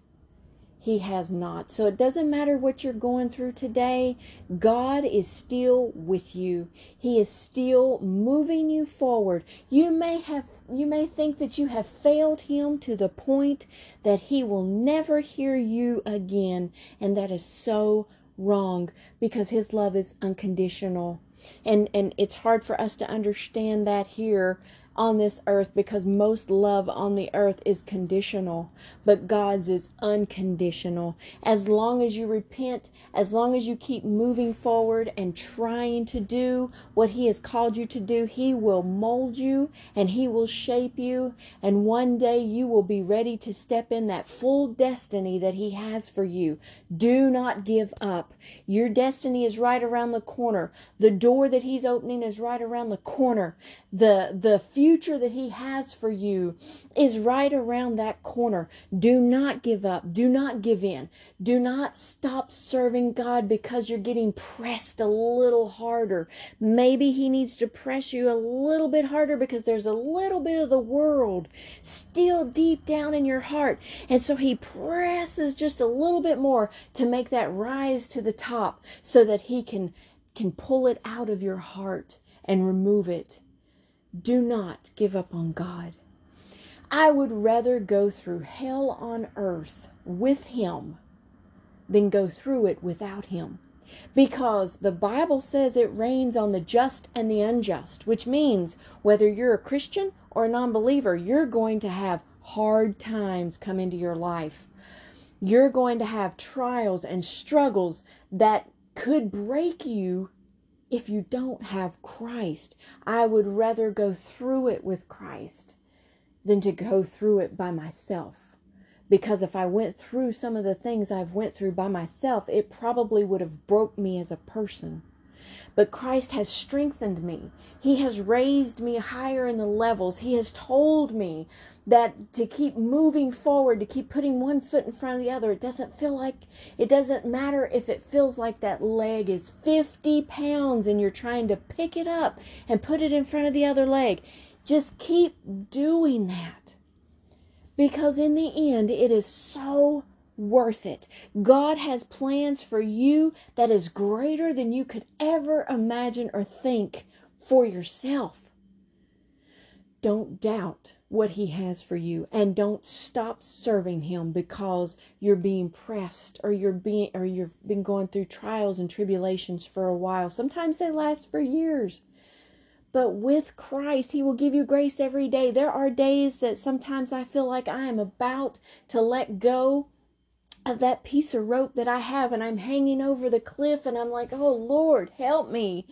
He 0.82 0.98
has 0.98 1.30
not. 1.30 1.70
So 1.70 1.86
it 1.86 1.96
doesn't 1.96 2.28
matter 2.28 2.56
what 2.56 2.82
you're 2.82 2.92
going 2.92 3.28
through 3.28 3.52
today, 3.52 4.16
God 4.58 5.04
is 5.04 5.28
still 5.28 5.92
with 5.94 6.34
you. 6.34 6.70
He 6.98 7.20
is 7.20 7.28
still 7.28 8.00
moving 8.00 8.68
you 8.68 8.84
forward. 8.84 9.44
You 9.70 9.92
may 9.92 10.20
have 10.20 10.46
you 10.68 10.86
may 10.86 11.06
think 11.06 11.38
that 11.38 11.56
you 11.56 11.68
have 11.68 11.86
failed 11.86 12.42
him 12.42 12.78
to 12.78 12.96
the 12.96 13.08
point 13.08 13.66
that 14.02 14.22
he 14.22 14.42
will 14.42 14.64
never 14.64 15.20
hear 15.20 15.54
you 15.54 16.02
again, 16.04 16.72
and 17.00 17.16
that 17.16 17.30
is 17.30 17.44
so 17.44 18.08
wrong 18.38 18.90
because 19.20 19.50
his 19.50 19.72
love 19.72 19.96
is 19.96 20.14
unconditional. 20.22 21.20
And 21.64 21.88
and 21.92 22.14
it's 22.16 22.36
hard 22.36 22.64
for 22.64 22.80
us 22.80 22.96
to 22.96 23.10
understand 23.10 23.86
that 23.86 24.06
here 24.08 24.60
on 24.94 25.18
this 25.18 25.40
earth 25.46 25.70
because 25.74 26.04
most 26.04 26.50
love 26.50 26.88
on 26.88 27.14
the 27.14 27.30
earth 27.32 27.60
is 27.64 27.82
conditional, 27.82 28.70
but 29.04 29.26
God's 29.26 29.68
is 29.68 29.88
unconditional. 30.00 31.16
As 31.42 31.68
long 31.68 32.02
as 32.02 32.16
you 32.16 32.26
repent, 32.26 32.90
as 33.14 33.32
long 33.32 33.56
as 33.56 33.66
you 33.66 33.76
keep 33.76 34.04
moving 34.04 34.52
forward 34.52 35.12
and 35.16 35.36
trying 35.36 36.04
to 36.06 36.20
do 36.20 36.70
what 36.94 37.10
He 37.10 37.26
has 37.26 37.38
called 37.38 37.76
you 37.76 37.86
to 37.86 38.00
do, 38.00 38.24
He 38.26 38.52
will 38.52 38.82
mold 38.82 39.36
you 39.36 39.70
and 39.96 40.10
He 40.10 40.28
will 40.28 40.46
shape 40.46 40.98
you. 40.98 41.34
And 41.62 41.84
one 41.84 42.18
day 42.18 42.38
you 42.38 42.66
will 42.66 42.82
be 42.82 43.02
ready 43.02 43.36
to 43.38 43.54
step 43.54 43.90
in 43.90 44.06
that 44.08 44.26
full 44.26 44.68
destiny 44.68 45.38
that 45.38 45.54
He 45.54 45.70
has 45.70 46.08
for 46.08 46.24
you. 46.24 46.58
Do 46.94 47.30
not 47.30 47.64
give 47.64 47.94
up. 48.00 48.34
Your 48.66 48.88
destiny 48.88 49.44
is 49.44 49.58
right 49.58 49.82
around 49.82 50.12
the 50.12 50.20
corner. 50.20 50.72
The 50.98 51.10
door 51.10 51.48
that 51.48 51.62
He's 51.62 51.84
opening 51.84 52.22
is 52.22 52.38
right 52.38 52.60
around 52.60 52.90
the 52.90 52.96
corner. 52.98 53.56
The, 53.92 54.36
the 54.38 54.58
future 54.82 55.16
that 55.16 55.30
He 55.30 55.50
has 55.50 55.94
for 55.94 56.10
you 56.10 56.56
is 56.96 57.20
right 57.20 57.52
around 57.52 57.94
that 57.94 58.20
corner. 58.24 58.68
Do 58.92 59.20
not 59.20 59.62
give 59.62 59.84
up. 59.84 60.12
Do 60.12 60.28
not 60.28 60.60
give 60.60 60.82
in. 60.82 61.08
Do 61.40 61.60
not 61.60 61.96
stop 61.96 62.50
serving 62.50 63.12
God 63.12 63.48
because 63.48 63.88
you're 63.88 64.00
getting 64.00 64.32
pressed 64.32 65.00
a 65.00 65.06
little 65.06 65.68
harder. 65.68 66.28
Maybe 66.58 67.12
He 67.12 67.28
needs 67.28 67.56
to 67.58 67.68
press 67.68 68.12
you 68.12 68.28
a 68.28 68.34
little 68.34 68.88
bit 68.88 69.04
harder 69.04 69.36
because 69.36 69.62
there's 69.62 69.86
a 69.86 69.92
little 69.92 70.40
bit 70.40 70.60
of 70.60 70.68
the 70.68 70.80
world 70.80 71.46
still 71.80 72.44
deep 72.44 72.84
down 72.84 73.14
in 73.14 73.24
your 73.24 73.42
heart. 73.42 73.80
And 74.08 74.20
so 74.20 74.34
He 74.34 74.56
presses 74.56 75.54
just 75.54 75.80
a 75.80 75.86
little 75.86 76.22
bit 76.22 76.38
more 76.38 76.72
to 76.94 77.06
make 77.06 77.30
that 77.30 77.54
rise 77.54 78.08
to 78.08 78.20
the 78.20 78.32
top 78.32 78.84
so 79.00 79.24
that 79.26 79.42
He 79.42 79.62
can, 79.62 79.94
can 80.34 80.50
pull 80.50 80.88
it 80.88 81.00
out 81.04 81.30
of 81.30 81.40
your 81.40 81.58
heart 81.58 82.18
and 82.44 82.66
remove 82.66 83.08
it. 83.08 83.38
Do 84.18 84.42
not 84.42 84.90
give 84.94 85.16
up 85.16 85.34
on 85.34 85.52
God. 85.52 85.94
I 86.90 87.10
would 87.10 87.32
rather 87.32 87.80
go 87.80 88.10
through 88.10 88.40
hell 88.40 88.90
on 88.90 89.28
earth 89.36 89.88
with 90.04 90.48
Him 90.48 90.98
than 91.88 92.10
go 92.10 92.26
through 92.26 92.66
it 92.66 92.82
without 92.82 93.26
Him. 93.26 93.58
Because 94.14 94.76
the 94.76 94.92
Bible 94.92 95.40
says 95.40 95.76
it 95.76 95.96
rains 95.96 96.36
on 96.36 96.52
the 96.52 96.60
just 96.60 97.08
and 97.14 97.30
the 97.30 97.40
unjust, 97.40 98.06
which 98.06 98.26
means 98.26 98.76
whether 99.00 99.28
you're 99.28 99.54
a 99.54 99.58
Christian 99.58 100.12
or 100.30 100.44
a 100.44 100.48
non 100.48 100.72
believer, 100.72 101.16
you're 101.16 101.46
going 101.46 101.80
to 101.80 101.88
have 101.88 102.22
hard 102.42 102.98
times 102.98 103.56
come 103.56 103.80
into 103.80 103.96
your 103.96 104.16
life. 104.16 104.66
You're 105.40 105.70
going 105.70 105.98
to 105.98 106.04
have 106.04 106.36
trials 106.36 107.04
and 107.04 107.24
struggles 107.24 108.04
that 108.30 108.68
could 108.94 109.30
break 109.30 109.86
you 109.86 110.30
if 110.92 111.08
you 111.08 111.24
don't 111.30 111.64
have 111.64 112.02
Christ. 112.02 112.76
I 113.06 113.24
would 113.24 113.46
rather 113.46 113.90
go 113.90 114.12
through 114.12 114.68
it 114.68 114.84
with 114.84 115.08
Christ 115.08 115.74
than 116.44 116.60
to 116.60 116.70
go 116.70 117.02
through 117.02 117.38
it 117.38 117.56
by 117.56 117.70
myself. 117.70 118.36
Because 119.08 119.42
if 119.42 119.56
I 119.56 119.64
went 119.66 119.96
through 119.96 120.32
some 120.32 120.54
of 120.54 120.64
the 120.64 120.74
things 120.74 121.10
I've 121.10 121.32
went 121.32 121.54
through 121.54 121.72
by 121.72 121.88
myself, 121.88 122.46
it 122.48 122.70
probably 122.70 123.24
would 123.24 123.40
have 123.40 123.66
broke 123.66 123.96
me 123.96 124.20
as 124.20 124.30
a 124.30 124.36
person. 124.36 125.02
But 125.74 125.90
Christ 125.90 126.32
has 126.32 126.48
strengthened 126.48 127.22
me. 127.22 127.50
He 127.80 127.96
has 127.96 128.20
raised 128.20 128.80
me 128.80 128.98
higher 128.98 129.46
in 129.46 129.58
the 129.58 129.66
levels. 129.66 130.18
He 130.18 130.34
has 130.34 130.52
told 130.52 131.14
me 131.14 131.48
that 131.86 132.32
to 132.34 132.46
keep 132.46 132.76
moving 132.76 133.32
forward, 133.32 133.80
to 133.80 133.86
keep 133.86 134.08
putting 134.08 134.38
one 134.38 134.60
foot 134.60 134.86
in 134.86 134.92
front 134.92 135.16
of 135.16 135.22
the 135.22 135.30
other, 135.30 135.50
it 135.50 135.60
doesn't 135.60 135.98
feel 135.98 136.16
like, 136.16 136.36
it 136.78 136.88
doesn't 136.88 137.24
matter 137.24 137.68
if 137.72 137.88
it 137.88 138.02
feels 138.02 138.38
like 138.38 138.60
that 138.60 138.82
leg 138.82 139.28
is 139.28 139.50
50 139.62 140.22
pounds 140.22 140.86
and 140.86 141.00
you're 141.00 141.10
trying 141.10 141.48
to 141.48 141.56
pick 141.56 141.96
it 141.96 142.06
up 142.06 142.38
and 142.68 142.82
put 142.82 143.02
it 143.02 143.10
in 143.12 143.24
front 143.24 143.46
of 143.46 143.52
the 143.52 143.64
other 143.64 143.86
leg. 143.86 144.20
Just 144.64 144.98
keep 144.98 145.36
doing 145.70 146.28
that. 146.28 146.76
Because 147.76 148.18
in 148.18 148.34
the 148.34 148.52
end, 148.54 148.90
it 148.90 149.10
is 149.10 149.26
so 149.26 150.04
worth 150.36 150.86
it. 150.86 151.06
God 151.40 151.78
has 151.78 152.04
plans 152.04 152.62
for 152.62 152.80
you 152.80 153.32
that 153.54 153.70
is 153.70 153.88
greater 153.88 154.52
than 154.52 154.72
you 154.72 154.84
could 154.84 155.04
ever 155.20 155.66
imagine 155.68 156.30
or 156.32 156.44
think 156.44 157.04
for 157.38 157.64
yourself. 157.64 158.50
Don't 160.00 160.40
doubt 160.40 160.94
what 161.08 161.30
he 161.30 161.48
has 161.48 161.82
for 161.82 161.94
you 161.94 162.26
and 162.32 162.56
don't 162.56 162.84
stop 162.86 163.42
serving 163.42 164.02
him 164.02 164.32
because 164.32 164.96
you're 165.20 165.36
being 165.36 165.68
pressed 165.68 166.40
or 166.42 166.52
you're 166.52 166.72
being 166.72 167.10
or 167.14 167.24
you've 167.24 167.56
been 167.66 167.82
going 167.82 168.08
through 168.08 168.24
trials 168.24 168.78
and 168.78 168.90
tribulations 168.90 169.66
for 169.66 169.86
a 169.86 169.96
while. 169.96 170.30
Sometimes 170.30 170.78
they 170.78 170.90
last 170.90 171.30
for 171.30 171.38
years. 171.38 172.00
But 172.92 173.14
with 173.14 173.56
Christ, 173.56 174.12
He 174.12 174.22
will 174.22 174.34
give 174.34 174.54
you 174.54 174.64
grace 174.64 175.00
every 175.00 175.26
day. 175.26 175.50
There 175.50 175.70
are 175.70 175.88
days 175.88 176.38
that 176.40 176.58
sometimes 176.58 177.10
I 177.10 177.24
feel 177.24 177.46
like 177.48 177.66
I 177.66 177.86
am 177.86 177.98
about 177.98 178.58
to 178.88 179.00
let 179.00 179.38
go 179.38 179.86
of 180.64 180.78
that 180.78 181.04
piece 181.04 181.34
of 181.34 181.48
rope 181.48 181.74
that 181.74 181.88
I 181.88 181.98
have 181.98 182.32
and 182.32 182.42
I'm 182.42 182.58
hanging 182.58 183.02
over 183.02 183.28
the 183.28 183.40
cliff 183.40 183.86
and 183.86 183.98
I'm 183.98 184.10
like, 184.10 184.32
"Oh 184.32 184.54
Lord, 184.54 185.10
help 185.18 185.50
me." 185.50 185.86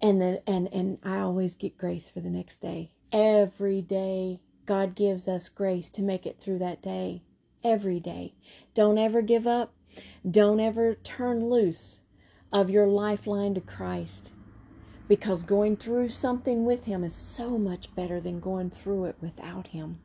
And 0.00 0.20
then 0.20 0.40
and 0.46 0.68
and 0.72 0.98
I 1.02 1.18
always 1.20 1.56
get 1.56 1.78
grace 1.78 2.10
for 2.10 2.20
the 2.20 2.30
next 2.30 2.58
day. 2.58 2.92
Every 3.12 3.82
day 3.82 4.40
God 4.66 4.94
gives 4.94 5.28
us 5.28 5.48
grace 5.48 5.90
to 5.90 6.02
make 6.02 6.26
it 6.26 6.40
through 6.40 6.58
that 6.58 6.82
day. 6.82 7.22
Every 7.64 8.00
day. 8.00 8.34
Don't 8.74 8.98
ever 8.98 9.22
give 9.22 9.46
up. 9.46 9.72
Don't 10.28 10.60
ever 10.60 10.94
turn 10.94 11.48
loose 11.48 12.00
of 12.52 12.70
your 12.70 12.86
lifeline 12.86 13.54
to 13.54 13.60
Christ. 13.60 14.32
Because 15.08 15.44
going 15.44 15.76
through 15.76 16.08
something 16.08 16.64
with 16.64 16.84
Him 16.84 17.04
is 17.04 17.14
so 17.14 17.58
much 17.58 17.94
better 17.94 18.20
than 18.20 18.40
going 18.40 18.70
through 18.70 19.04
it 19.04 19.16
without 19.20 19.68
Him. 19.68 20.00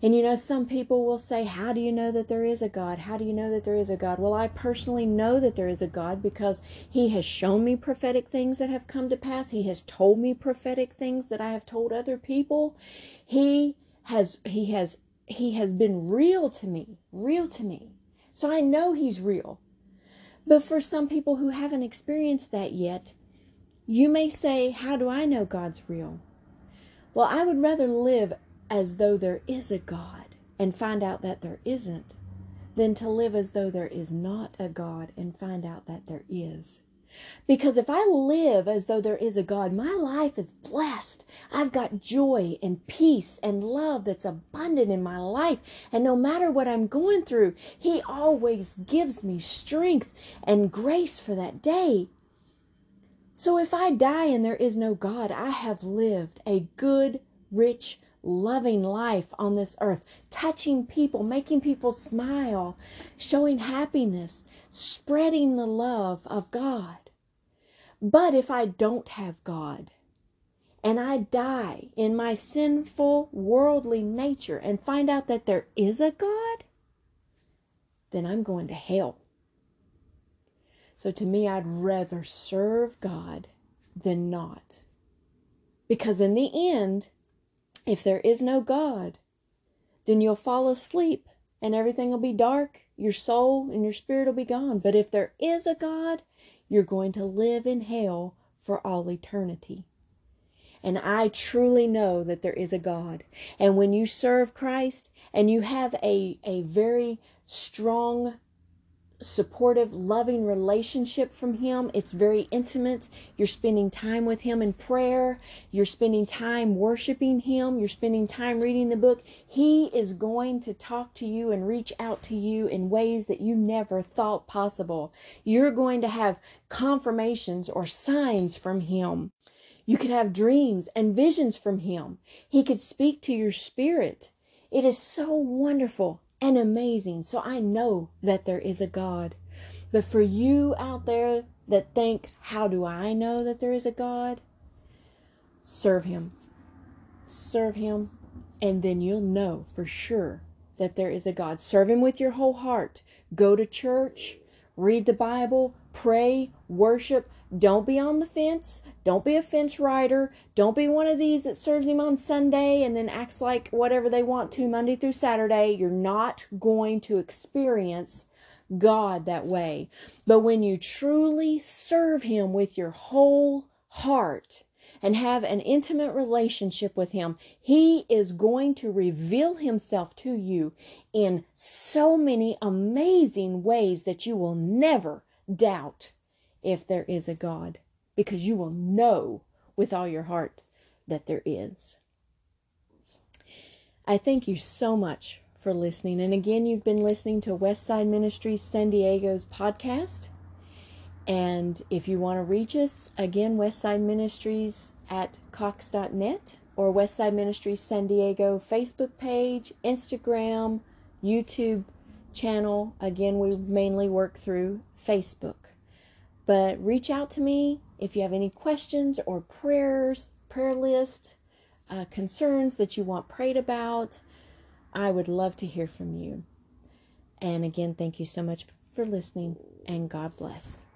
And 0.00 0.14
you 0.14 0.22
know, 0.22 0.36
some 0.36 0.66
people 0.66 1.04
will 1.04 1.18
say, 1.18 1.44
How 1.44 1.72
do 1.72 1.80
you 1.80 1.90
know 1.90 2.12
that 2.12 2.28
there 2.28 2.44
is 2.44 2.62
a 2.62 2.68
God? 2.68 3.00
How 3.00 3.16
do 3.16 3.24
you 3.24 3.32
know 3.32 3.50
that 3.50 3.64
there 3.64 3.74
is 3.74 3.90
a 3.90 3.96
God? 3.96 4.18
Well, 4.18 4.34
I 4.34 4.46
personally 4.48 5.06
know 5.06 5.40
that 5.40 5.56
there 5.56 5.68
is 5.68 5.82
a 5.82 5.88
God 5.88 6.22
because 6.22 6.62
He 6.88 7.08
has 7.10 7.24
shown 7.24 7.64
me 7.64 7.74
prophetic 7.74 8.28
things 8.28 8.58
that 8.58 8.70
have 8.70 8.86
come 8.86 9.08
to 9.08 9.16
pass. 9.16 9.50
He 9.50 9.64
has 9.64 9.82
told 9.82 10.20
me 10.20 10.34
prophetic 10.34 10.92
things 10.92 11.28
that 11.28 11.40
I 11.40 11.50
have 11.50 11.66
told 11.66 11.92
other 11.92 12.16
people. 12.16 12.76
He 13.24 13.76
has, 14.04 14.38
He 14.44 14.70
has, 14.72 14.98
He 15.26 15.54
has 15.54 15.72
been 15.72 16.08
real 16.08 16.48
to 16.50 16.66
me, 16.66 16.98
real 17.10 17.48
to 17.48 17.64
me. 17.64 17.90
So 18.32 18.52
I 18.52 18.60
know 18.60 18.92
He's 18.92 19.20
real. 19.20 19.58
But 20.46 20.62
for 20.62 20.80
some 20.80 21.08
people 21.08 21.36
who 21.36 21.50
haven't 21.50 21.82
experienced 21.82 22.52
that 22.52 22.72
yet, 22.72 23.12
you 23.84 24.08
may 24.08 24.30
say, 24.30 24.70
How 24.70 24.96
do 24.96 25.08
I 25.08 25.24
know 25.24 25.44
God's 25.44 25.82
real? 25.88 26.20
Well, 27.14 27.28
I 27.28 27.44
would 27.44 27.60
rather 27.60 27.88
live 27.88 28.34
as 28.70 28.96
though 28.96 29.16
there 29.16 29.40
is 29.46 29.70
a 29.70 29.78
God 29.78 30.34
and 30.58 30.74
find 30.74 31.02
out 31.02 31.22
that 31.22 31.40
there 31.40 31.60
isn't 31.64 32.14
than 32.76 32.94
to 32.94 33.08
live 33.08 33.34
as 33.34 33.52
though 33.52 33.70
there 33.70 33.88
is 33.88 34.10
not 34.10 34.56
a 34.58 34.68
God 34.68 35.12
and 35.16 35.36
find 35.36 35.64
out 35.64 35.86
that 35.86 36.06
there 36.06 36.22
is. 36.28 36.80
Because 37.46 37.76
if 37.76 37.88
I 37.88 38.04
live 38.04 38.68
as 38.68 38.86
though 38.86 39.00
there 39.00 39.16
is 39.16 39.36
a 39.36 39.42
God, 39.42 39.72
my 39.72 39.92
life 39.92 40.38
is 40.38 40.52
blessed. 40.52 41.24
I've 41.52 41.72
got 41.72 42.00
joy 42.00 42.58
and 42.62 42.86
peace 42.86 43.40
and 43.42 43.64
love 43.64 44.04
that's 44.04 44.24
abundant 44.24 44.92
in 44.92 45.02
my 45.02 45.18
life. 45.18 45.58
And 45.90 46.04
no 46.04 46.14
matter 46.14 46.50
what 46.50 46.68
I'm 46.68 46.86
going 46.86 47.22
through, 47.22 47.54
He 47.76 48.02
always 48.02 48.76
gives 48.86 49.24
me 49.24 49.38
strength 49.38 50.12
and 50.44 50.70
grace 50.70 51.18
for 51.18 51.34
that 51.34 51.62
day. 51.62 52.08
So 53.32 53.58
if 53.58 53.72
I 53.72 53.90
die 53.90 54.26
and 54.26 54.44
there 54.44 54.56
is 54.56 54.76
no 54.76 54.94
God, 54.94 55.30
I 55.30 55.50
have 55.50 55.82
lived 55.82 56.40
a 56.46 56.66
good, 56.76 57.20
rich 57.50 57.98
loving 58.22 58.82
life 58.82 59.32
on 59.38 59.54
this 59.54 59.76
earth, 59.80 60.04
touching 60.30 60.86
people, 60.86 61.22
making 61.22 61.60
people 61.60 61.92
smile, 61.92 62.76
showing 63.16 63.58
happiness, 63.58 64.42
spreading 64.70 65.56
the 65.56 65.66
love 65.66 66.26
of 66.26 66.50
God. 66.50 66.98
But 68.00 68.34
if 68.34 68.50
I 68.50 68.66
don't 68.66 69.08
have 69.10 69.42
God, 69.44 69.90
and 70.84 71.00
I 71.00 71.18
die 71.18 71.88
in 71.96 72.14
my 72.14 72.34
sinful, 72.34 73.28
worldly 73.32 74.02
nature 74.02 74.58
and 74.58 74.80
find 74.80 75.10
out 75.10 75.26
that 75.26 75.46
there 75.46 75.66
is 75.76 76.00
a 76.00 76.12
God, 76.12 76.64
then 78.10 78.24
I'm 78.24 78.42
going 78.42 78.68
to 78.68 78.74
hell. 78.74 79.18
So 80.96 81.10
to 81.10 81.24
me, 81.24 81.46
I'd 81.46 81.66
rather 81.66 82.24
serve 82.24 82.98
God 83.00 83.48
than 83.94 84.30
not. 84.30 84.82
Because 85.88 86.20
in 86.20 86.34
the 86.34 86.50
end, 86.54 87.08
if 87.86 88.02
there 88.02 88.20
is 88.20 88.42
no 88.42 88.60
God, 88.60 89.18
then 90.06 90.20
you'll 90.20 90.36
fall 90.36 90.68
asleep 90.70 91.28
and 91.60 91.74
everything 91.74 92.10
will 92.10 92.18
be 92.18 92.32
dark. 92.32 92.80
Your 92.96 93.12
soul 93.12 93.70
and 93.70 93.82
your 93.82 93.92
spirit 93.92 94.26
will 94.26 94.32
be 94.32 94.44
gone. 94.44 94.78
But 94.78 94.94
if 94.94 95.10
there 95.10 95.32
is 95.38 95.66
a 95.66 95.74
God, 95.74 96.22
you're 96.68 96.82
going 96.82 97.12
to 97.12 97.24
live 97.24 97.66
in 97.66 97.82
hell 97.82 98.34
for 98.56 98.84
all 98.86 99.10
eternity. 99.10 99.84
And 100.82 100.98
I 100.98 101.28
truly 101.28 101.86
know 101.86 102.22
that 102.24 102.42
there 102.42 102.52
is 102.52 102.72
a 102.72 102.78
God. 102.78 103.24
And 103.58 103.76
when 103.76 103.92
you 103.92 104.06
serve 104.06 104.54
Christ 104.54 105.10
and 105.32 105.50
you 105.50 105.62
have 105.62 105.94
a, 106.02 106.38
a 106.44 106.62
very 106.62 107.18
strong 107.46 108.34
supportive, 109.20 109.92
loving 109.92 110.46
relationship 110.46 111.32
from 111.32 111.54
Him. 111.54 111.90
It's 111.92 112.12
very 112.12 112.42
intimate. 112.50 113.08
You're 113.36 113.48
spending 113.48 113.90
time 113.90 114.24
with 114.24 114.42
Him 114.42 114.62
in 114.62 114.72
prayer. 114.72 115.40
You're 115.70 115.84
spending 115.84 116.26
time 116.26 116.76
worshiping 116.76 117.40
Him. 117.40 117.78
You're 117.78 117.88
spending 117.88 118.26
time 118.26 118.60
reading 118.60 118.88
the 118.88 118.96
book. 118.96 119.22
He 119.46 119.86
is 119.86 120.12
going 120.12 120.60
to 120.60 120.74
talk 120.74 121.14
to 121.14 121.26
you 121.26 121.50
and 121.50 121.66
reach 121.66 121.92
out 121.98 122.22
to 122.24 122.34
you 122.34 122.66
in 122.66 122.90
ways 122.90 123.26
that 123.26 123.40
you 123.40 123.54
never 123.54 124.02
thought 124.02 124.46
possible. 124.46 125.12
You're 125.44 125.70
going 125.70 126.00
to 126.02 126.08
have 126.08 126.38
confirmations 126.68 127.68
or 127.68 127.86
signs 127.86 128.56
from 128.56 128.82
Him. 128.82 129.32
You 129.84 129.96
could 129.96 130.10
have 130.10 130.32
dreams 130.32 130.88
and 130.94 131.16
visions 131.16 131.56
from 131.56 131.78
Him. 131.78 132.18
He 132.46 132.62
could 132.62 132.78
speak 132.78 133.22
to 133.22 133.32
your 133.32 133.52
spirit. 133.52 134.30
It 134.70 134.84
is 134.84 134.98
so 134.98 135.32
wonderful 135.32 136.20
and 136.40 136.58
amazing. 136.58 137.22
So 137.24 137.40
I 137.44 137.60
know 137.60 138.10
that 138.22 138.44
there 138.44 138.58
is 138.58 138.80
a 138.80 138.86
God. 138.86 139.34
But 139.92 140.04
for 140.04 140.20
you 140.20 140.74
out 140.78 141.06
there 141.06 141.44
that 141.66 141.94
think, 141.94 142.28
how 142.40 142.68
do 142.68 142.84
I 142.84 143.12
know 143.12 143.42
that 143.44 143.60
there 143.60 143.72
is 143.72 143.86
a 143.86 143.90
God? 143.90 144.40
Serve 145.64 146.04
Him. 146.04 146.32
serve 147.26 147.74
Him, 147.76 148.10
and 148.60 148.82
then 148.82 149.00
you'll 149.00 149.20
know 149.20 149.66
for 149.74 149.86
sure 149.86 150.42
that 150.78 150.96
there 150.96 151.10
is 151.10 151.26
a 151.26 151.32
God. 151.32 151.60
Serve 151.60 151.90
Him 151.90 152.00
with 152.00 152.20
your 152.20 152.32
whole 152.32 152.54
heart. 152.54 153.02
Go 153.34 153.56
to 153.56 153.66
church, 153.66 154.38
read 154.76 155.06
the 155.06 155.12
Bible, 155.12 155.74
pray, 155.92 156.50
worship. 156.68 157.30
Don't 157.56 157.86
be 157.86 157.98
on 157.98 158.18
the 158.18 158.26
fence. 158.26 158.82
Don't 159.04 159.24
be 159.24 159.36
a 159.36 159.42
fence 159.42 159.80
rider. 159.80 160.32
Don't 160.54 160.76
be 160.76 160.88
one 160.88 161.06
of 161.06 161.18
these 161.18 161.44
that 161.44 161.56
serves 161.56 161.86
Him 161.86 162.00
on 162.00 162.16
Sunday 162.16 162.82
and 162.82 162.96
then 162.96 163.08
acts 163.08 163.40
like 163.40 163.68
whatever 163.70 164.10
they 164.10 164.22
want 164.22 164.52
to 164.52 164.68
Monday 164.68 164.96
through 164.96 165.12
Saturday. 165.12 165.72
You're 165.72 165.90
not 165.90 166.46
going 166.58 167.00
to 167.02 167.18
experience 167.18 168.26
God 168.76 169.24
that 169.24 169.46
way. 169.46 169.88
But 170.26 170.40
when 170.40 170.62
you 170.62 170.76
truly 170.76 171.58
serve 171.58 172.24
Him 172.24 172.52
with 172.52 172.76
your 172.76 172.90
whole 172.90 173.64
heart, 173.88 174.64
and 175.02 175.16
have 175.16 175.44
an 175.44 175.60
intimate 175.60 176.12
relationship 176.12 176.96
with 176.96 177.12
Him, 177.12 177.38
He 177.60 178.04
is 178.08 178.32
going 178.32 178.74
to 178.76 178.90
reveal 178.90 179.56
Himself 179.56 180.14
to 180.16 180.34
you 180.34 180.72
in 181.12 181.44
so 181.54 182.16
many 182.16 182.56
amazing 182.60 183.62
ways 183.62 184.04
that 184.04 184.26
you 184.26 184.36
will 184.36 184.54
never 184.54 185.22
doubt 185.54 186.12
if 186.62 186.86
there 186.86 187.04
is 187.08 187.28
a 187.28 187.34
God, 187.34 187.78
because 188.16 188.46
you 188.46 188.56
will 188.56 188.70
know 188.70 189.42
with 189.76 189.92
all 189.92 190.08
your 190.08 190.24
heart 190.24 190.60
that 191.06 191.26
there 191.26 191.42
is. 191.44 191.96
I 194.06 194.18
thank 194.18 194.48
you 194.48 194.56
so 194.56 194.96
much 194.96 195.42
for 195.58 195.74
listening. 195.74 196.20
And 196.20 196.32
again, 196.32 196.66
you've 196.66 196.84
been 196.84 197.02
listening 197.02 197.40
to 197.42 197.56
Westside 197.56 198.06
Ministries 198.06 198.62
San 198.62 198.90
Diego's 198.90 199.44
podcast. 199.44 200.28
And 201.26 201.82
if 201.90 202.08
you 202.08 202.18
want 202.18 202.38
to 202.38 202.42
reach 202.42 202.74
us, 202.74 203.12
again, 203.18 203.58
Westside 203.58 204.00
Ministries 204.00 204.92
at 205.10 205.36
cox.net 205.52 206.56
or 206.74 206.94
Westside 206.94 207.34
Ministries 207.34 207.80
San 207.80 208.06
Diego 208.06 208.58
Facebook 208.58 209.10
page, 209.18 209.74
Instagram, 209.84 210.80
YouTube 211.22 211.84
channel. 212.32 212.94
Again, 213.00 213.38
we 213.38 213.56
mainly 213.56 214.08
work 214.08 214.38
through 214.38 214.80
Facebook. 215.06 215.67
But 216.48 216.82
reach 216.82 217.10
out 217.10 217.30
to 217.32 217.42
me 217.42 217.82
if 217.98 218.16
you 218.16 218.22
have 218.22 218.32
any 218.32 218.48
questions 218.48 219.20
or 219.26 219.42
prayers, 219.42 220.28
prayer 220.48 220.74
list, 220.74 221.34
uh, 221.90 222.06
concerns 222.10 222.78
that 222.78 222.96
you 222.96 223.04
want 223.04 223.28
prayed 223.28 223.58
about. 223.58 224.20
I 224.94 225.10
would 225.10 225.28
love 225.28 225.56
to 225.56 225.66
hear 225.66 225.86
from 225.86 226.14
you. 226.14 226.44
And 227.42 227.66
again, 227.66 227.94
thank 227.94 228.18
you 228.18 228.24
so 228.24 228.42
much 228.42 228.64
for 228.64 229.04
listening, 229.04 229.56
and 229.86 230.08
God 230.08 230.38
bless. 230.38 230.86